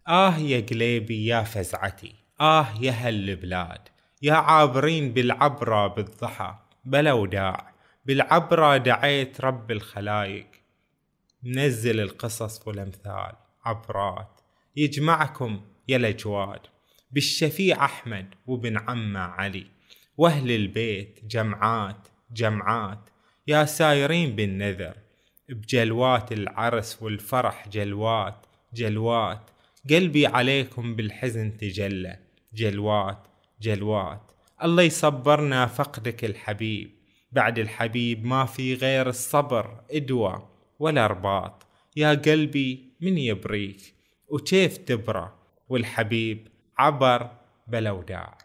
[0.07, 2.15] آه يا قليبي يا فزعتي.
[2.41, 3.92] آه يا هالبلاد
[4.23, 6.55] يا عابرين بالعبرة بالضحى.
[6.85, 7.73] بلا وداع
[8.05, 10.47] بالعبرة دعيت رب الخلايق
[11.43, 13.33] منزل القصص والأمثال.
[13.65, 14.41] عبرات.
[14.75, 16.59] يجمعكم يا الأجواد.
[17.11, 19.67] بالشفيع أحمد وبن عمه علي.
[20.17, 23.09] وأهل البيت جمعات جمعات.
[23.47, 24.93] يا سايرين بالنذر.
[25.49, 29.49] بجلوات العرس والفرح جلوات جلوات.
[29.89, 32.19] قلبي عليكم بالحزن تجلى.
[32.53, 33.32] جلوات.
[33.63, 34.31] جلوات.
[34.63, 36.91] الله يصبرنا فقدك الحبيب.
[37.31, 40.47] بعد الحبيب ما في غير الصبر إدوى
[40.79, 41.65] ولا رباط.
[41.95, 43.93] يا قلبي من يبريك؟
[44.27, 45.33] وكيف تبرى؟
[45.69, 46.47] والحبيب
[46.77, 47.29] عبر
[47.67, 48.37] بلا وداع